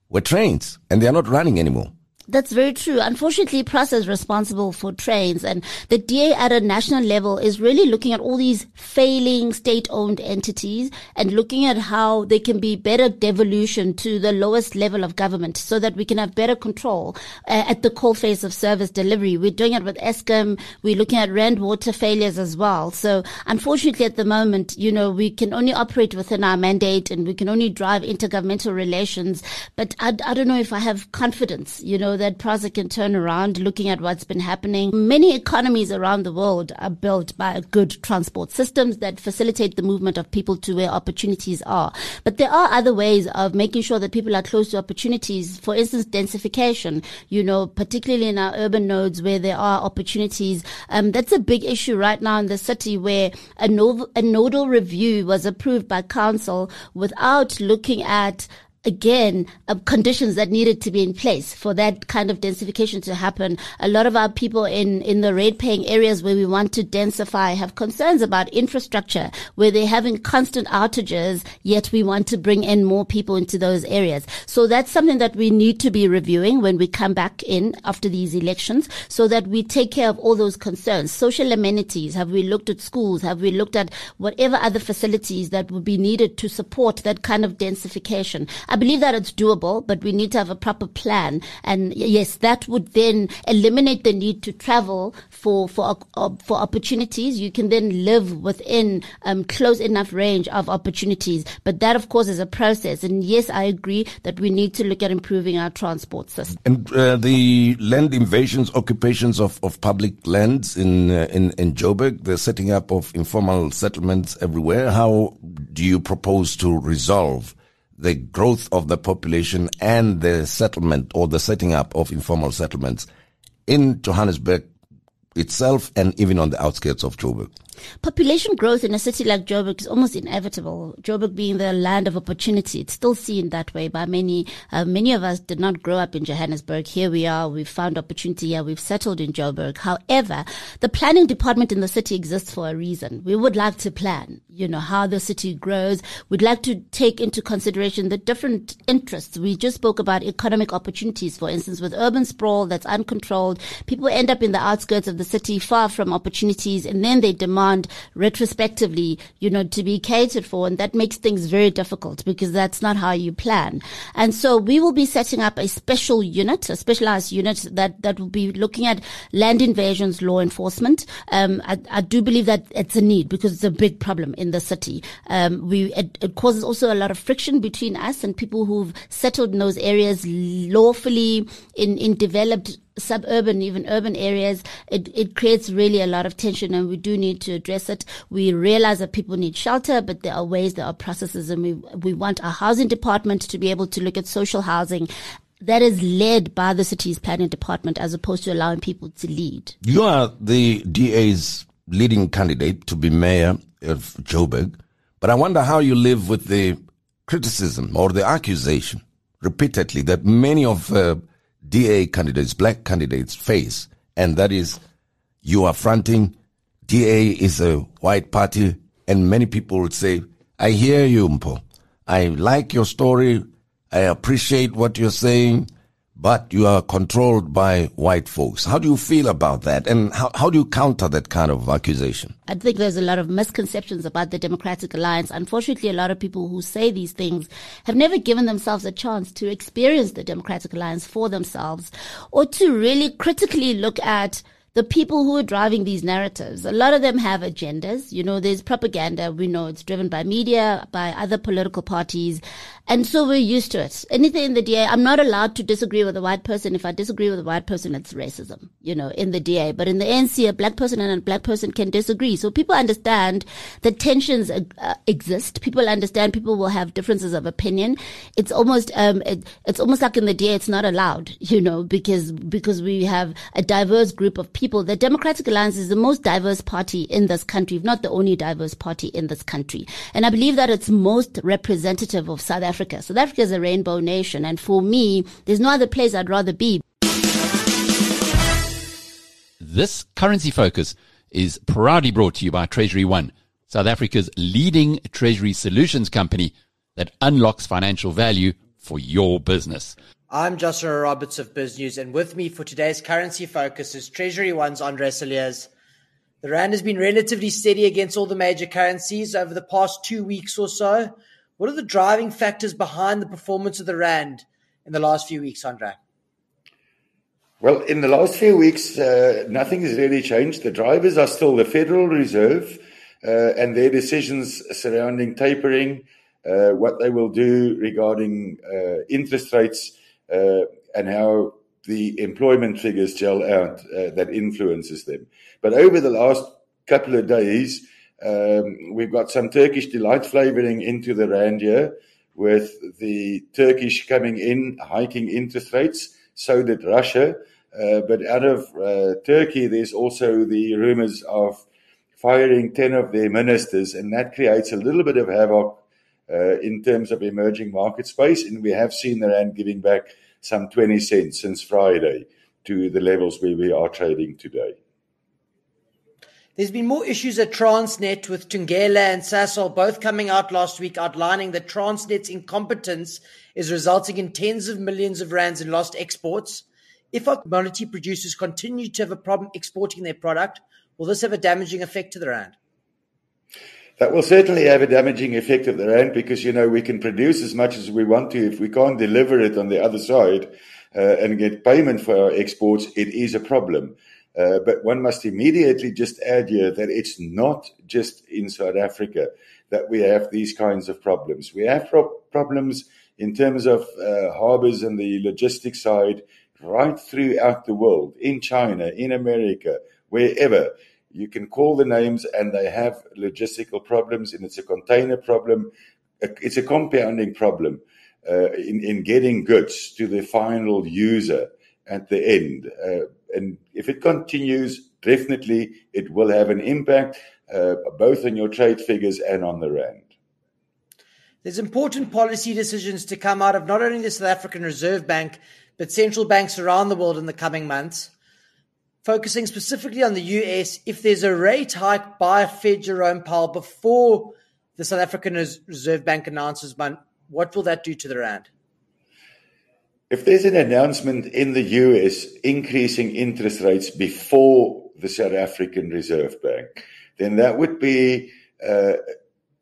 [0.09, 1.93] were trains and they are not running anymore.
[2.27, 3.01] That's very true.
[3.01, 7.87] Unfortunately, PRASA is responsible for trains and the DA at a national level is really
[7.89, 13.11] looking at all these failing state-owned entities and looking at how they can be better
[13.11, 17.15] devolution to the lowest level of government so that we can have better control
[17.47, 19.37] uh, at the core phase of service delivery.
[19.37, 20.59] We're doing it with Eskom.
[20.83, 22.91] We're looking at Rand water failures as well.
[22.91, 27.27] So unfortunately at the moment, you know, we can only operate within our mandate and
[27.27, 29.43] we can only drive intergovernmental relations.
[29.77, 33.15] But I, I don't know if I have confidence, you know, that PRASA can turn
[33.17, 34.91] around looking at what's been happening.
[34.93, 40.19] Many economies around the world are built by good transport systems that facilitate the movement
[40.19, 41.93] of people to where opportunities are.
[42.25, 45.59] But there are other ways of making sure that people are close to opportunities.
[45.59, 50.65] For instance, densification, you know, particularly in our urban nodes where there are opportunities.
[50.89, 54.69] Um, that's a big issue right now in the city where a, nodal, a nodal
[54.69, 58.49] review was approved by council without looking at
[58.85, 63.15] again, uh, conditions that needed to be in place for that kind of densification to
[63.15, 63.59] happen.
[63.81, 66.83] A lot of our people in, in the rate paying areas where we want to
[66.83, 72.65] densify have concerns about infrastructure, where they're having constant outages, yet we want to bring
[72.65, 74.27] in more people into those areas.
[74.47, 78.09] So that's something that we need to be reviewing when we come back in after
[78.09, 81.11] these elections so that we take care of all those concerns.
[81.11, 82.15] Social amenities.
[82.15, 83.23] Have we looked at schools?
[83.23, 87.45] Have we looked at whatever other facilities that would be needed to support that kind
[87.45, 88.49] of densification?
[88.77, 91.41] Believe that it's doable, but we need to have a proper plan.
[91.63, 95.97] And yes, that would then eliminate the need to travel for for
[96.45, 97.41] for opportunities.
[97.41, 101.45] You can then live within um, close enough range of opportunities.
[101.65, 103.05] But that, of course, is a process.
[103.05, 106.59] And yes, I agree that we need to look at improving our transport system.
[106.65, 112.25] And uh, the land invasions, occupations of, of public lands in uh, in in Joburg,
[112.25, 114.91] the setting up of informal settlements everywhere.
[114.91, 115.37] How
[115.73, 117.55] do you propose to resolve?
[117.99, 123.07] The growth of the population and the settlement or the setting up of informal settlements
[123.67, 124.65] in Johannesburg
[125.37, 127.51] itself and even on the outskirts of Joburg?
[128.03, 130.95] Population growth in a city like Joburg is almost inevitable.
[131.03, 134.47] Joburg being the land of opportunity, it's still seen that way by many.
[134.73, 136.87] Uh, many of us did not grow up in Johannesburg.
[136.87, 137.49] Here we are.
[137.49, 138.63] We've found opportunity here.
[138.63, 139.79] We've settled in Joburg.
[139.79, 140.45] However,
[140.81, 143.23] the planning department in the city exists for a reason.
[143.25, 146.03] We would like to plan, you know, how the city grows.
[146.29, 149.39] We'd like to take into consideration the different interests.
[149.39, 153.61] We just spoke about economic opportunities, for instance, with urban sprawl that's uncontrolled.
[153.87, 157.33] People end up in the outskirts of the city far from opportunities and then they
[157.33, 160.67] demand demand retrospectively, you know, to be catered for.
[160.67, 163.81] And that makes things very difficult because that's not how you plan.
[164.15, 168.21] And so we will be setting up a special unit, a specialized unit that, that
[168.21, 169.03] will be looking at
[169.33, 171.07] land invasions law enforcement.
[171.33, 174.51] Um, I, I do believe that it's a need because it's a big problem in
[174.51, 175.03] the city.
[175.29, 178.93] Um, we, it, it causes also a lot of friction between us and people who've
[179.09, 185.71] settled in those areas lawfully in, in developed suburban, even urban areas, it, it creates
[185.71, 188.05] really a lot of tension and we do need to address it.
[188.31, 191.73] We realize that people need shelter, but there are ways, there are processes and we,
[191.73, 195.09] we want our housing department to be able to look at social housing
[195.61, 199.75] that is led by the city's planning department as opposed to allowing people to lead.
[199.83, 204.75] You are the DA's leading candidate to be mayor of Joburg,
[205.21, 206.77] but I wonder how you live with the
[207.27, 209.01] criticism or the accusation
[209.41, 211.17] repeatedly that many of uh,
[211.69, 214.79] DA candidates, black candidates face, and that is
[215.43, 216.37] you are fronting
[216.87, 218.77] DA is a white party,
[219.09, 220.23] and many people would say,
[220.59, 221.63] I hear you, Mpho.
[222.07, 223.43] I like your story.
[223.91, 225.71] I appreciate what you're saying,
[226.17, 228.65] but you are controlled by white folks.
[228.65, 229.87] How do you feel about that?
[229.87, 232.35] And how, how do you counter that kind of accusation?
[232.47, 235.31] I think there's a lot of misconceptions about the Democratic Alliance.
[235.31, 237.49] Unfortunately, a lot of people who say these things
[237.85, 241.91] have never given themselves a chance to experience the Democratic Alliance for themselves
[242.31, 244.43] or to really critically look at
[244.75, 248.11] the people who are driving these narratives, a lot of them have agendas.
[248.11, 249.31] You know, there's propaganda.
[249.31, 252.41] We know it's driven by media, by other political parties.
[252.87, 254.05] And so we're used to it.
[254.11, 256.75] Anything in the DA, I'm not allowed to disagree with a white person.
[256.75, 259.73] If I disagree with a white person, it's racism, you know, in the DA.
[259.73, 262.37] But in the ANC, a black person and a black person can disagree.
[262.37, 263.47] So people understand
[263.81, 265.63] that tensions uh, exist.
[265.63, 267.97] People understand people will have differences of opinion.
[268.37, 271.85] It's almost, um, it, it's almost like in the DA, it's not allowed, you know,
[271.85, 274.85] because, because we have a diverse group of people.
[274.85, 278.37] The Democratic Alliance is the most diverse party in this country, if not the only
[278.37, 279.87] diverse party in this country.
[280.13, 283.03] And I believe that it's most representative of South Africa Africa.
[283.03, 286.53] South Africa is a rainbow nation, and for me, there's no other place I'd rather
[286.53, 286.81] be.
[289.61, 290.97] This currency focus
[291.31, 293.31] is proudly brought to you by TreasuryONE,
[293.69, 296.53] South Africa's leading treasury solutions company
[296.97, 299.95] that unlocks financial value for your business.
[300.29, 305.11] I'm Joshua Roberts of BizNews, and with me for today's currency focus is TreasuryONE's Andre
[305.11, 305.69] Cilliers.
[306.41, 310.25] The Rand has been relatively steady against all the major currencies over the past two
[310.25, 311.15] weeks or so.
[311.57, 314.45] What are the driving factors behind the performance of the Rand
[314.85, 315.93] in the last few weeks, Andre?
[317.61, 320.65] Well, in the last few weeks, uh, nothing has really changed.
[320.65, 322.79] The drivers are still the Federal Reserve
[323.25, 326.05] uh, and their decisions surrounding tapering,
[326.45, 329.93] uh, what they will do regarding uh, interest rates,
[330.33, 330.63] uh,
[330.95, 335.27] and how the employment figures gel out uh, that influences them.
[335.63, 336.45] But over the last
[336.87, 337.87] couple of days,
[338.23, 341.97] um, we've got some Turkish delight flavoring into the rand here,
[342.35, 346.17] with the Turkish coming in, hiking interest rates.
[346.35, 347.37] So did Russia.
[347.75, 351.65] Uh, but out of uh, Turkey, there's also the rumors of
[352.17, 355.83] firing 10 of their ministers, and that creates a little bit of havoc
[356.33, 358.45] uh, in terms of emerging market space.
[358.45, 360.09] And we have seen the Rand giving back
[360.41, 362.27] some 20 cents since Friday
[362.65, 364.75] to the levels where we are trading today.
[366.57, 370.97] There's been more issues at Transnet with Thungela and Sasol both coming out last week
[370.97, 373.19] outlining that Transnet's incompetence
[373.57, 376.63] is resulting in tens of millions of rands in lost exports.
[377.11, 380.61] If our commodity producers continue to have a problem exporting their product,
[380.97, 382.53] will this have a damaging effect to the rand?
[383.99, 387.01] That will certainly have a damaging effect of the rand because you know we can
[387.01, 388.39] produce as much as we want to.
[388.39, 390.57] If we can't deliver it on the other side
[390.95, 393.97] uh, and get payment for our exports, it is a problem.
[394.37, 399.29] Uh, but one must immediately just add here that it's not just in South Africa
[399.71, 401.55] that we have these kinds of problems.
[401.55, 402.85] We have pro- problems
[403.17, 406.23] in terms of uh, harbors and the logistics side
[406.61, 409.79] right throughout the world, in China, in America,
[410.09, 410.71] wherever.
[411.11, 415.71] You can call the names and they have logistical problems, and it's a container problem.
[416.21, 417.81] It's a compounding problem
[418.29, 421.51] uh, in, in getting goods to the final user
[421.87, 422.71] at the end.
[423.35, 427.19] And if it continues, definitely it will have an impact.
[427.53, 430.03] uh, both on your trade figures and on the rand.
[431.43, 435.39] There's important policy decisions to come out of not only the South African Reserve Bank,
[435.77, 438.11] but central banks around the world in the coming months.
[439.05, 444.33] Focusing specifically on the US, if there's a rate hike by Fed Jerome Powell before
[444.77, 446.97] the South African Reserve Bank announces one,
[447.29, 448.49] what will that do to the Rand?
[450.11, 456.41] If there's an announcement in the US increasing interest rates before the South African Reserve
[456.43, 456.85] Bank,
[457.19, 458.31] then that would be,
[458.67, 458.95] uh,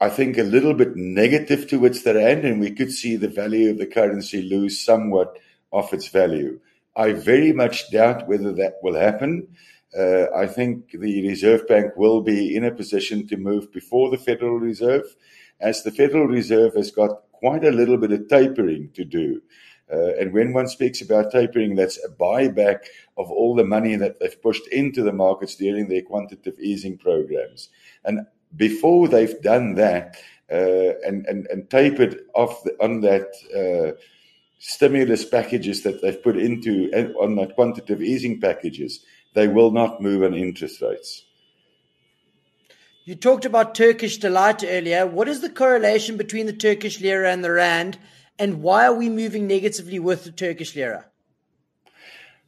[0.01, 3.71] I think, a little bit negative towards the Rand, and we could see the value
[3.71, 5.39] of the currency lose somewhat
[5.73, 6.59] of its value.
[6.97, 9.47] I very much doubt whether that will happen.
[9.97, 14.19] Uh, I think the Reserve Bank will be in a position to move before the
[14.19, 15.05] Federal Reserve,
[15.61, 19.41] as the Federal Reserve has got quite a little bit of tapering to do.
[19.93, 22.79] Uh, and when one speaks about tapering, that's a buyback
[23.19, 27.69] of all the money that they've pushed into the markets during their quantitative easing programs.
[28.05, 28.27] And
[28.57, 30.17] before they've done that
[30.51, 33.99] uh, and, and, and tapered off the, on that uh,
[34.59, 36.91] stimulus packages that they've put into
[37.21, 41.25] on that quantitative easing packages, they will not move on interest rates.
[43.05, 45.07] You talked about Turkish delight earlier.
[45.07, 47.99] What is the correlation between the Turkish lira and the rand,
[48.39, 51.07] and why are we moving negatively with the Turkish lira?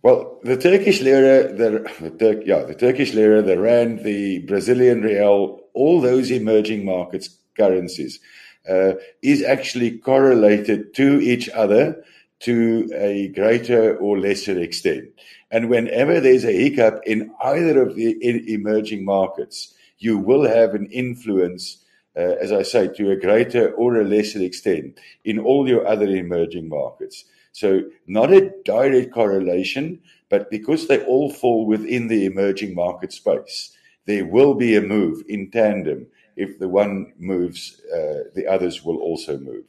[0.03, 5.01] Well, the Turkish lira, the, the Turk, yeah, the Turkish lira, the rand, the Brazilian
[5.01, 8.21] real, all those emerging markets currencies
[8.69, 12.05] uh, is actually correlated to each other
[12.41, 15.09] to a greater or lesser extent.
[15.51, 18.19] And whenever there's a hiccup in either of the
[18.53, 21.84] emerging markets, you will have an influence,
[22.17, 26.07] uh, as I say, to a greater or a lesser extent in all your other
[26.07, 27.25] emerging markets.
[27.53, 33.77] So, not a direct correlation, but because they all fall within the emerging market space,
[34.07, 36.07] there will be a move in tandem
[36.37, 39.65] if the one moves, uh, the others will also move.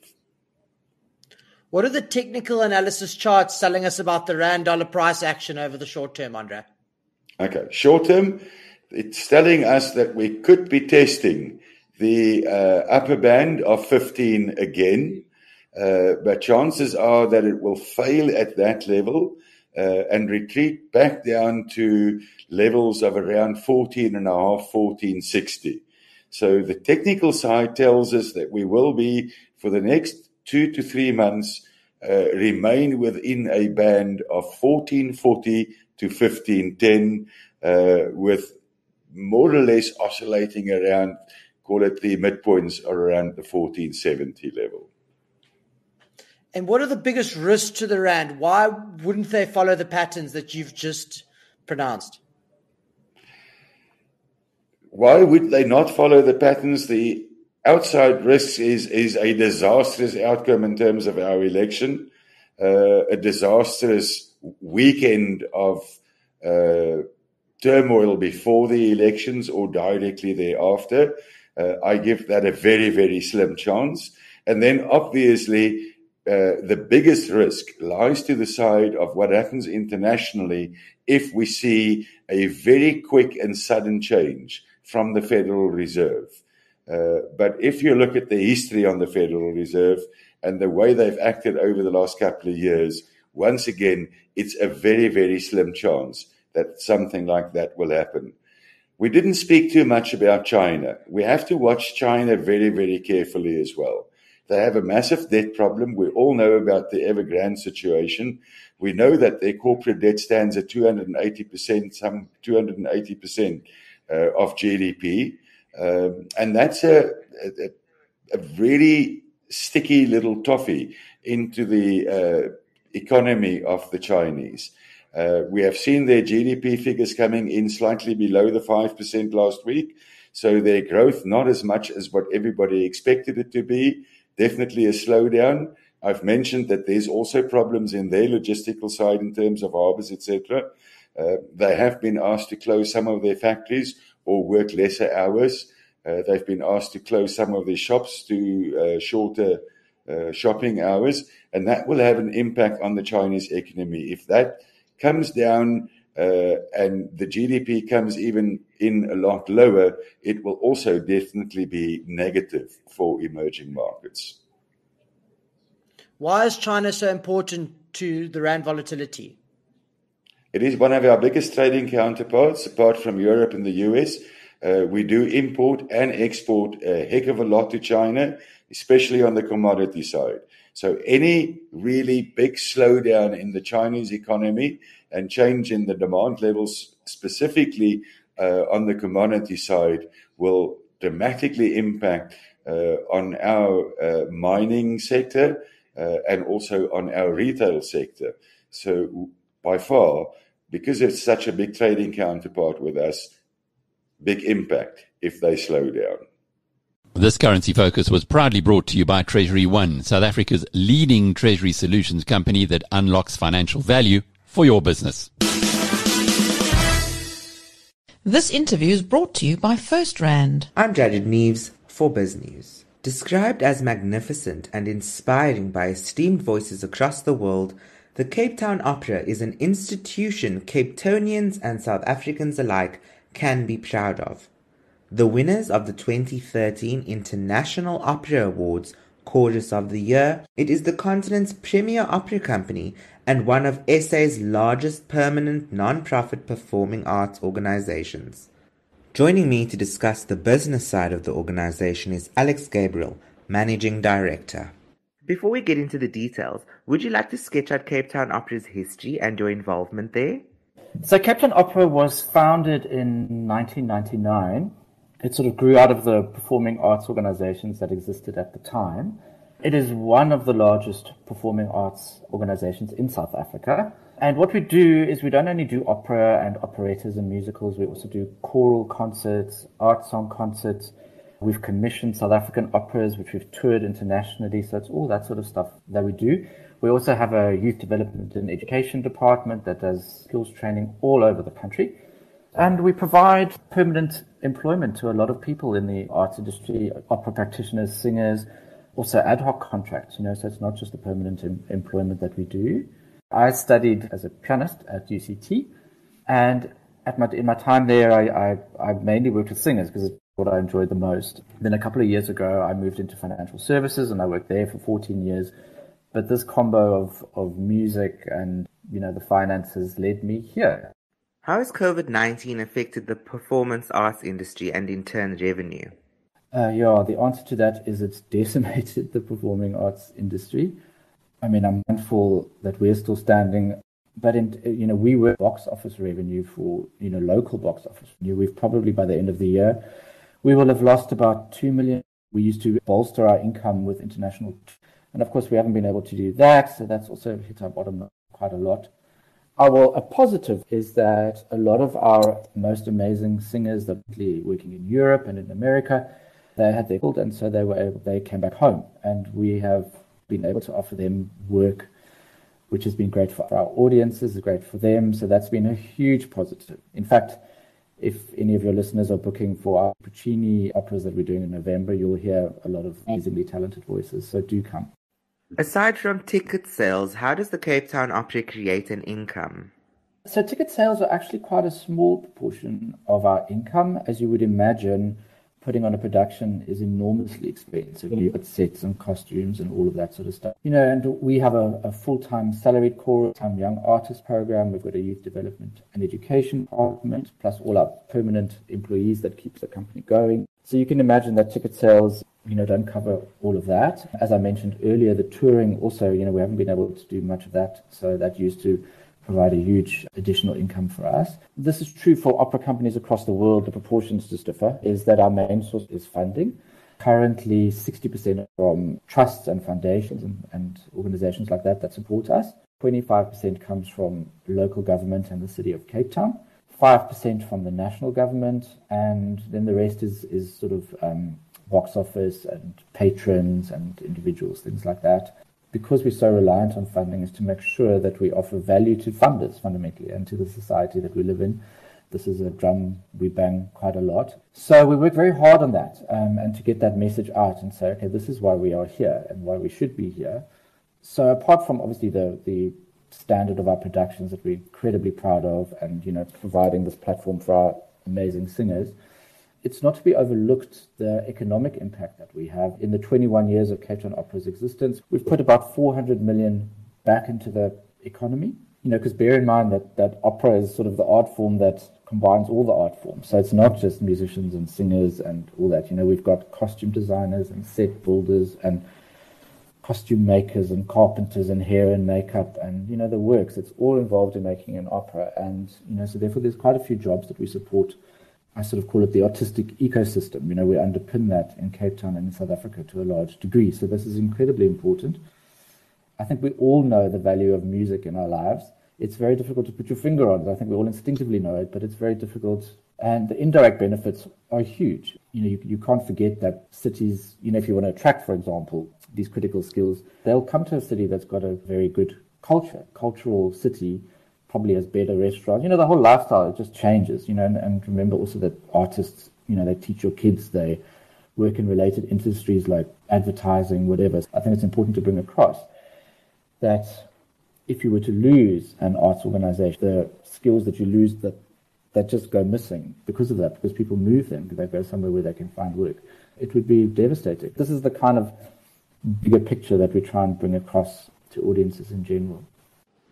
[1.69, 5.77] What are the technical analysis charts telling us about the rand dollar price action over
[5.77, 6.63] the short term, Andre?
[7.39, 8.39] Okay, short term,
[8.91, 11.59] it's telling us that we could be testing
[11.99, 15.23] the uh, upper band of 15 again,
[15.79, 19.35] uh, but chances are that it will fail at that level
[19.77, 25.81] uh, and retreat back down to levels of around 14 and a half, 1460.
[26.29, 30.81] So the technical side tells us that we will be, for the next two to
[30.81, 31.65] three months,
[32.07, 35.65] uh, remain within a band of 1440
[35.97, 37.27] to 1510,
[37.63, 38.53] uh, with
[39.13, 41.15] more or less oscillating around,
[41.65, 44.89] call it the midpoints are around the 1470 level.
[46.53, 48.39] And what are the biggest risks to the Rand?
[48.39, 51.23] Why wouldn't they follow the patterns that you've just
[51.67, 52.21] pronounced?
[54.95, 56.87] why would they not follow the patterns?
[56.87, 57.27] The
[57.65, 62.11] outside risk is is a disastrous outcome in terms of our election,
[62.61, 65.83] uh, a disastrous weekend of
[66.45, 67.03] uh,
[67.61, 71.15] turmoil before the elections or directly thereafter.
[71.57, 74.11] Uh, I give that a very very slim chance,
[74.47, 75.91] and then obviously.
[76.27, 80.73] Uh, the biggest risk lies to the side of what happens internationally
[81.05, 86.29] if we see a very quick and sudden change from the Federal Reserve.
[86.91, 89.99] Uh, but if you look at the history on the Federal Reserve
[90.43, 93.03] and the way they've acted over the last couple of years,
[93.33, 98.33] once again, it's a very, very slim chance that something like that will happen.
[98.97, 100.97] We didn't speak too much about China.
[101.07, 104.07] We have to watch China very, very carefully as well.
[104.47, 105.95] They have a massive debt problem.
[105.95, 108.39] We all know about the Evergrande situation.
[108.79, 113.61] We know that their corporate debt stands at 280%, some 280%
[114.09, 115.37] uh, of GDP.
[115.79, 117.09] Um, and that's a,
[117.43, 117.69] a,
[118.33, 122.49] a, really sticky little toffee into the uh,
[122.93, 124.71] economy of the Chinese.
[125.15, 129.95] Uh, we have seen their GDP figures coming in slightly below the 5% last week.
[130.33, 134.03] So their growth, not as much as what everybody expected it to be,
[134.37, 135.73] definitely a slowdown.
[136.03, 140.63] I've mentioned that there's also problems in their logistical side in terms of harbors, etc.
[141.17, 143.95] Uh, they have been asked to close some of their factories
[144.25, 145.71] or work lesser hours.
[146.05, 149.61] Uh, they've been asked to close some of their shops to shorter
[150.33, 154.11] shopping hours, and that will have an impact on the Chinese economy.
[154.11, 154.59] If that
[154.99, 160.99] comes down uh, and the GDP comes even in a lot lower, it will also
[160.99, 164.39] definitely be negative for emerging markets.
[166.17, 169.37] Why is China so important to the rand volatility?
[170.53, 174.17] It is one of our biggest trading counterparts, apart from Europe and the US.
[174.65, 178.37] uh, we do import and export a heck of a lot to China,
[178.71, 180.39] especially on the commodity side.
[180.75, 186.97] So any really big slowdown in the Chinese economy and change in the demand levels,
[187.05, 188.03] specifically
[188.37, 192.35] uh, on the commodity side, will dramatically impact
[192.67, 195.63] uh, on our uh, mining sector
[195.97, 198.35] uh, and also on our retail sector.
[198.69, 199.29] So
[199.63, 200.27] by far,
[200.69, 203.29] because it's such a big trading counterpart with us,
[204.21, 206.17] big impact if they slow down.
[207.17, 212.25] This currency focus was proudly brought to you by TreasuryONE, South Africa's leading treasury solutions
[212.25, 215.31] company that unlocks financial value for your business.
[218.25, 220.67] This interview is brought to you by FirstRand.
[220.75, 222.83] I'm Jared Neves for BizNews.
[223.01, 227.73] Described as magnificent and inspiring by esteemed voices across the world,
[228.15, 232.99] the Cape Town Opera is an institution Cape Townians and South Africans alike
[233.33, 234.49] can be proud of.
[235.11, 240.93] The winners of the 2013 International Opera Awards Chorus of the Year, it is the
[240.93, 242.95] continent's premier opera company
[243.27, 248.49] and one of SA's largest permanent non-profit performing arts organizations.
[249.13, 254.73] Joining me to discuss the business side of the organization is Alex Gabriel, Managing Director.
[255.23, 258.65] Before we get into the details, would you like to sketch out Cape Town Opera's
[258.65, 260.41] history and your involvement there?
[261.03, 264.71] So, Cape Town Opera was founded in 1999.
[265.25, 269.17] It sort of grew out of the performing arts organizations that existed at the time.
[269.63, 273.91] It is one of the largest performing arts organizations in South Africa.
[274.19, 277.87] And what we do is we don't only do opera and operettas and musicals, we
[277.87, 280.91] also do choral concerts, art song concerts.
[281.39, 284.61] We've commissioned South African operas, which we've toured internationally.
[284.61, 286.45] So it's all that sort of stuff that we do.
[286.81, 291.41] We also have a youth development and education department that does skills training all over
[291.41, 291.95] the country.
[292.57, 297.33] And we provide permanent employment to a lot of people in the arts industry, opera
[297.33, 298.45] practitioners, singers,
[298.95, 302.37] also ad hoc contracts, you know, so it's not just the permanent em- employment that
[302.37, 302.87] we do.
[303.31, 305.65] I studied as a pianist at UCT,
[306.27, 306.71] and
[307.05, 310.15] at my in my time there, I, I, I mainly worked with singers because it's
[310.35, 311.41] what I enjoyed the most.
[311.59, 314.67] Then a couple of years ago, I moved into financial services, and I worked there
[314.67, 315.51] for 14 years.
[316.13, 320.93] But this combo of of music and you know the finances led me here.
[321.45, 325.91] How has COVID 19 affected the performance arts industry and in turn revenue?
[326.51, 330.73] Uh, yeah, the answer to that is it's decimated the performing arts industry.
[331.43, 333.79] I mean, I'm mindful that we're still standing,
[334.17, 338.09] but in, you know, we were box office revenue for you know local box office.
[338.19, 338.37] Revenue.
[338.37, 339.83] We've probably by the end of the year,
[340.41, 342.01] we will have lost about two million.
[342.31, 344.57] We used to bolster our income with international,
[345.13, 346.75] and of course we haven't been able to do that.
[346.75, 348.87] So that's also hit our bottom quite a lot.
[349.57, 354.41] Uh, our a positive is that a lot of our most amazing singers that are
[354.43, 356.09] working in Europe and in America,
[356.57, 359.59] they had their build, and so they were able, they came back home, and we
[359.59, 359.85] have
[360.27, 361.87] been able to offer them work,
[362.69, 365.13] which has been great for our audiences, great for them.
[365.13, 366.79] So that's been a huge positive.
[366.93, 367.37] In fact,
[367.99, 371.51] if any of your listeners are booking for our Puccini operas that we're doing in
[371.51, 374.27] November, you'll hear a lot of amazingly talented voices.
[374.27, 374.91] So do come.
[375.57, 379.71] Aside from ticket sales, how does the Cape Town Opera create an income?
[380.25, 384.41] So ticket sales are actually quite a small proportion of our income, as you would
[384.41, 385.17] imagine
[385.61, 388.11] putting on a production is enormously expensive.
[388.11, 390.55] You've got sets and costumes and all of that sort of stuff.
[390.63, 394.71] You know, and we have a, a full-time salaried core, time young artist program.
[394.71, 399.61] We've got a youth development and education department, plus all our permanent employees that keeps
[399.61, 400.47] the company going.
[400.65, 404.09] So you can imagine that ticket sales, you know, don't cover all of that.
[404.19, 407.21] As I mentioned earlier, the touring also, you know, we haven't been able to do
[407.21, 407.85] much of that.
[407.91, 408.83] So that used to
[409.25, 411.33] provide a huge additional income for us.
[411.55, 413.65] This is true for opera companies across the world.
[413.65, 414.79] The proportions just differ.
[414.81, 416.57] Is that our main source is funding.
[416.97, 422.47] Currently, 60% from trusts and foundations and, and organizations like that that support us.
[422.81, 426.39] 25% comes from local government and the city of Cape Town.
[426.81, 431.95] 5% from the national government, and then the rest is, is sort of um, box
[431.95, 435.37] office and patrons and individuals, things like that
[435.75, 439.11] because we're so reliant on funding, is to make sure that we offer value to
[439.11, 441.61] funders fundamentally and to the society that we live in.
[442.11, 444.41] This is a drum we bang quite a lot.
[444.53, 447.73] So we work very hard on that um, and to get that message out and
[447.73, 450.45] say, okay, this is why we are here and why we should be here.
[451.01, 452.71] So apart from obviously the, the
[453.19, 457.39] standard of our productions that we're incredibly proud of and, you know, providing this platform
[457.39, 458.89] for our amazing singers,
[459.63, 462.75] it's not to be overlooked the economic impact that we have.
[462.79, 466.69] In the 21 years of Cape Town Opera's existence, we've put about 400 million
[467.03, 468.53] back into the economy.
[468.83, 471.57] You know, because bear in mind that, that opera is sort of the art form
[471.57, 473.27] that combines all the art forms.
[473.27, 475.89] So it's not just musicians and singers and all that.
[475.89, 478.85] You know, we've got costume designers and set builders and
[479.85, 483.55] costume makers and carpenters and hair and makeup and you know the works.
[483.55, 486.83] It's all involved in making an opera, and you know so therefore there's quite a
[486.87, 487.93] few jobs that we support.
[488.55, 490.47] I sort of call it the artistic ecosystem.
[490.47, 493.37] You know, we underpin that in Cape Town and in South Africa to a large
[493.37, 493.69] degree.
[493.69, 495.17] So this is incredibly important.
[496.17, 498.63] I think we all know the value of music in our lives.
[498.97, 500.49] It's very difficult to put your finger on it.
[500.49, 502.71] I think we all instinctively know it, but it's very difficult.
[502.99, 505.17] And the indirect benefits are huge.
[505.33, 508.25] You know, you, you can't forget that cities, you know, if you want to attract,
[508.25, 512.17] for example, these critical skills, they'll come to a city that's got a very good
[512.41, 514.01] culture, cultural city,
[514.49, 515.63] probably has better restaurants.
[515.63, 517.27] You know, the whole lifestyle just changes.
[517.27, 520.79] You know, and, and remember also that artists, you know, they teach your kids, they
[521.35, 524.21] work in related industries like advertising, whatever.
[524.33, 525.57] I think it's important to bring across
[526.61, 526.85] that
[527.67, 531.35] if you were to lose an arts organization, the skills that you lose that
[531.93, 535.21] that just go missing because of that, because people move them, they go somewhere where
[535.21, 535.95] they can find work.
[536.37, 537.53] It would be devastating.
[537.55, 538.33] This is the kind of
[539.05, 542.45] bigger picture that we try and bring across to audiences in general.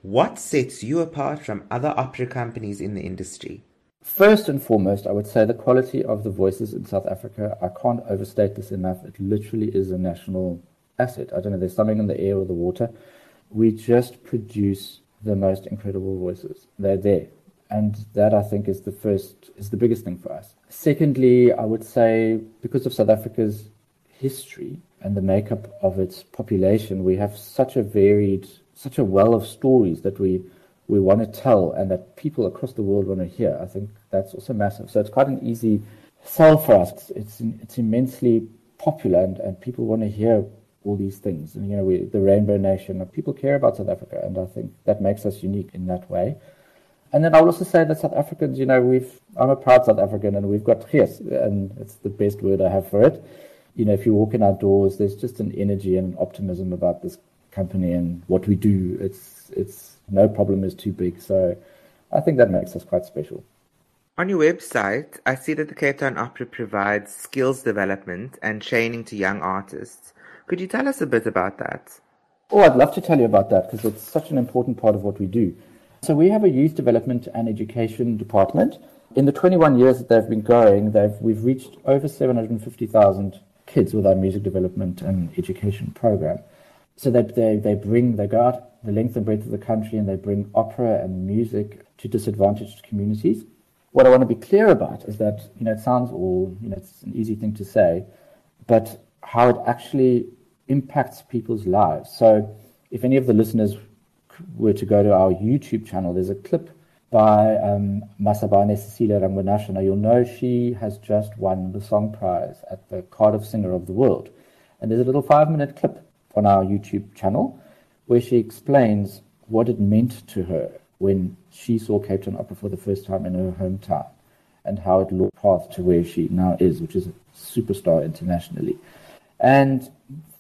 [0.02, 3.64] What sets you apart from other opera companies in the industry?
[4.02, 7.58] First and foremost, I would say the quality of the voices in South Africa.
[7.62, 9.06] I can't overstate this enough.
[9.06, 10.62] It literally is a national
[11.00, 11.30] asset.
[11.36, 12.90] I don't know, there's something in the air or the water
[13.54, 16.68] we just produce the most incredible voices.
[16.80, 17.28] They're there.
[17.70, 20.56] And that I think is the first, is the biggest thing for us.
[20.70, 23.70] Secondly, I would say because of South Africa's
[24.28, 29.34] history and the makeup of its population, we have such a varied, such a well
[29.40, 30.32] of stories that we,
[30.88, 33.54] we want to tell and that people across the world want to hear.
[33.66, 34.90] I think that's also massive.
[34.90, 35.82] So it's quite an easy
[36.24, 37.12] sell for us.
[37.22, 38.48] It's, it's immensely
[38.78, 40.46] popular and, and people want to hear
[40.86, 41.56] all these things.
[41.56, 44.72] And, you know, we, the Rainbow Nation, people care about South Africa, and I think
[44.86, 46.36] that makes us unique in that way.
[47.14, 49.86] And then I will also say that South Africans, you know, we've, I'm a proud
[49.86, 53.24] South African, and we've got yes, and it's the best word I have for it.
[53.76, 56.74] You know, if you walk in our doors, there's just an energy and an optimism
[56.74, 57.18] about this
[57.52, 58.98] company and what we do.
[59.00, 61.22] It's, it's no problem is too big.
[61.22, 61.58] So
[62.12, 63.44] I think that makes us quite special.
[64.16, 69.06] On your website, I see that the Cape Town Opera provides skills development and training
[69.06, 70.14] to young artists.
[70.46, 72.00] Could you tell us a bit about that?
[72.52, 75.02] Oh, I'd love to tell you about that because it's such an important part of
[75.02, 75.56] what we do.
[76.04, 78.78] So we have a youth development and education department.
[79.16, 83.40] In the 21 years that they've been going, they've, we've reached over 750,000
[83.74, 86.38] kids with our music development and education program.
[86.96, 89.98] So that they, they bring, they go out the length and breadth of the country
[89.98, 93.46] and they bring opera and music to disadvantaged communities.
[93.92, 96.70] What I want to be clear about is that, you know, it sounds all, you
[96.70, 98.06] know, it's an easy thing to say,
[98.68, 100.28] but how it actually
[100.68, 102.12] impacts people's lives.
[102.16, 102.56] So,
[102.92, 103.76] if any of the listeners
[104.56, 106.70] were to go to our YouTube channel, there's a clip
[107.14, 109.84] by um, Masabane Cecilia Rangwanasha.
[109.84, 113.92] You'll know she has just won the song prize at the Cardiff Singer of the
[113.92, 114.32] World.
[114.82, 116.04] And there's a little five minute clip
[116.36, 117.62] on our YouTube channel
[118.08, 122.70] where she explains what it meant to her when she saw Cape Town Opera for
[122.70, 124.08] the first time in her hometown
[124.66, 128.76] and how it led path to where she now is, which is a superstar internationally.
[129.40, 129.88] And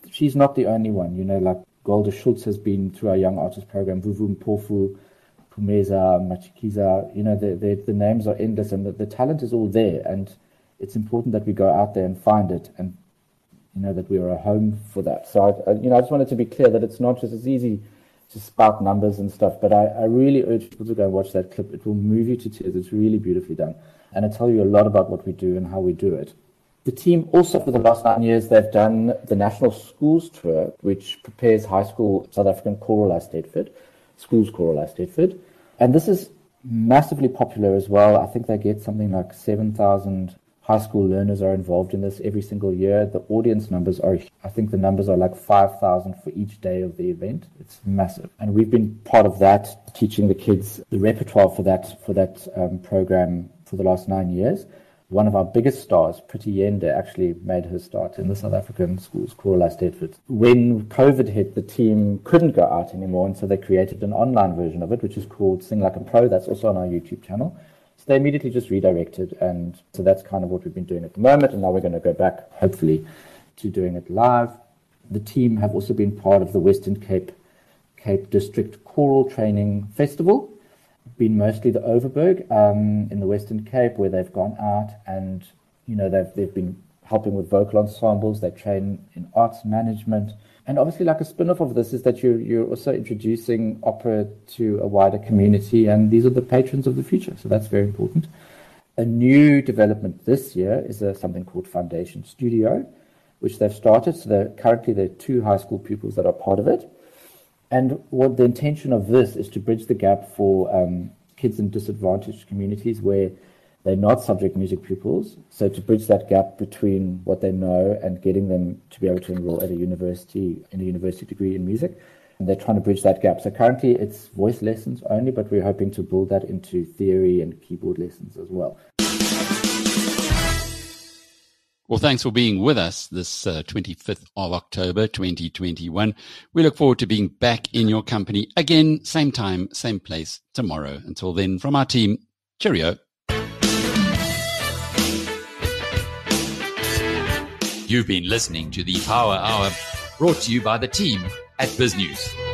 [0.10, 1.16] she's not the only one.
[1.16, 4.98] You know, like Golda Schultz has been through our young artist program, Vuvu Mpofu,
[5.56, 7.16] Pumeza, Matshikiza.
[7.16, 10.02] You know, the, the, the names are endless and the, the talent is all there.
[10.06, 10.34] And
[10.80, 12.98] it's important that we go out there and find it and,
[13.76, 15.28] you know, that we are a home for that.
[15.28, 17.48] So, I, you know, I just wanted to be clear that it's not just as
[17.48, 17.82] easy
[18.32, 21.32] to spout numbers and stuff, but I, I really urge people to go and watch
[21.34, 21.74] that clip.
[21.74, 22.76] It will move you to tears.
[22.76, 23.76] It's really beautifully done.
[24.14, 26.34] And it'll tell you a lot about what we do and how we do it.
[26.86, 31.24] The team also, for the last nine years, they've done the National Schools Tour, which
[31.24, 33.70] prepares high school South African choral Eisteddfod,
[34.24, 35.38] schools choral Eisteddfod.
[35.80, 36.30] And this is
[36.64, 38.18] massively popular as well.
[38.18, 42.42] I think they get something like 7,000 high school learners are involved in this every
[42.42, 43.06] single year.
[43.06, 46.96] The audience numbers are, I think the numbers are like 5,000 for each day of
[46.96, 47.48] the event.
[47.60, 48.30] It's massive.
[48.40, 52.48] And we've been part of that, teaching the kids the repertoire for that, for that
[52.56, 54.66] um, program for the last nine years
[55.10, 58.98] one of our biggest stars, Pretty Yende, actually made her start in the South African
[58.98, 60.16] schools, Choral Eisteddfod.
[60.28, 64.56] When COVID hit, the team couldn't go out anymore, and so they created an online
[64.56, 66.28] version of it, which is called Sing Like a Pro.
[66.28, 67.56] That's also on our YouTube channel.
[67.98, 71.14] So they immediately just redirected, and so that's kind of what we've been doing at
[71.14, 73.06] the moment, and now we're going to go back, hopefully,
[73.58, 74.50] to doing it live.
[75.12, 77.32] The team have also been part of the Western Cape
[77.98, 80.53] Cape District Choral Training Festival,
[81.24, 85.44] been mostly the Overberg um, in the Western Cape, where they've gone out and
[85.88, 88.42] you know they've they've been helping with vocal ensembles.
[88.42, 90.32] They train in arts management.
[90.68, 94.28] And obviously, like a spin off of this is that you're, you're also introducing opera
[94.56, 97.36] to a wider community, and these are the patrons of the future.
[97.42, 98.28] So that's very important.
[98.98, 102.86] A new development this year is a, something called Foundation Studio,
[103.40, 104.16] which they've started.
[104.16, 106.90] So currently there are two high school pupils that are part of it.
[107.74, 111.72] And what the intention of this is to bridge the gap for um, kids in
[111.72, 113.32] disadvantaged communities where
[113.84, 115.38] they're not subject music pupils.
[115.50, 119.22] So to bridge that gap between what they know and getting them to be able
[119.22, 122.00] to enroll at a university in a university degree in music.
[122.38, 123.42] And they're trying to bridge that gap.
[123.42, 127.60] So currently it's voice lessons only, but we're hoping to build that into theory and
[127.60, 128.78] keyboard lessons as well.
[131.90, 136.16] Well, thanks for being with us this uh, 25th of October, 2021.
[136.54, 141.02] We look forward to being back in your company again, same time, same place tomorrow.
[141.06, 142.20] Until then, from our team,
[142.60, 142.98] cheerio.
[147.86, 149.70] You've been listening to the Power Hour
[150.18, 151.22] brought to you by the team
[151.60, 152.53] at BizNews.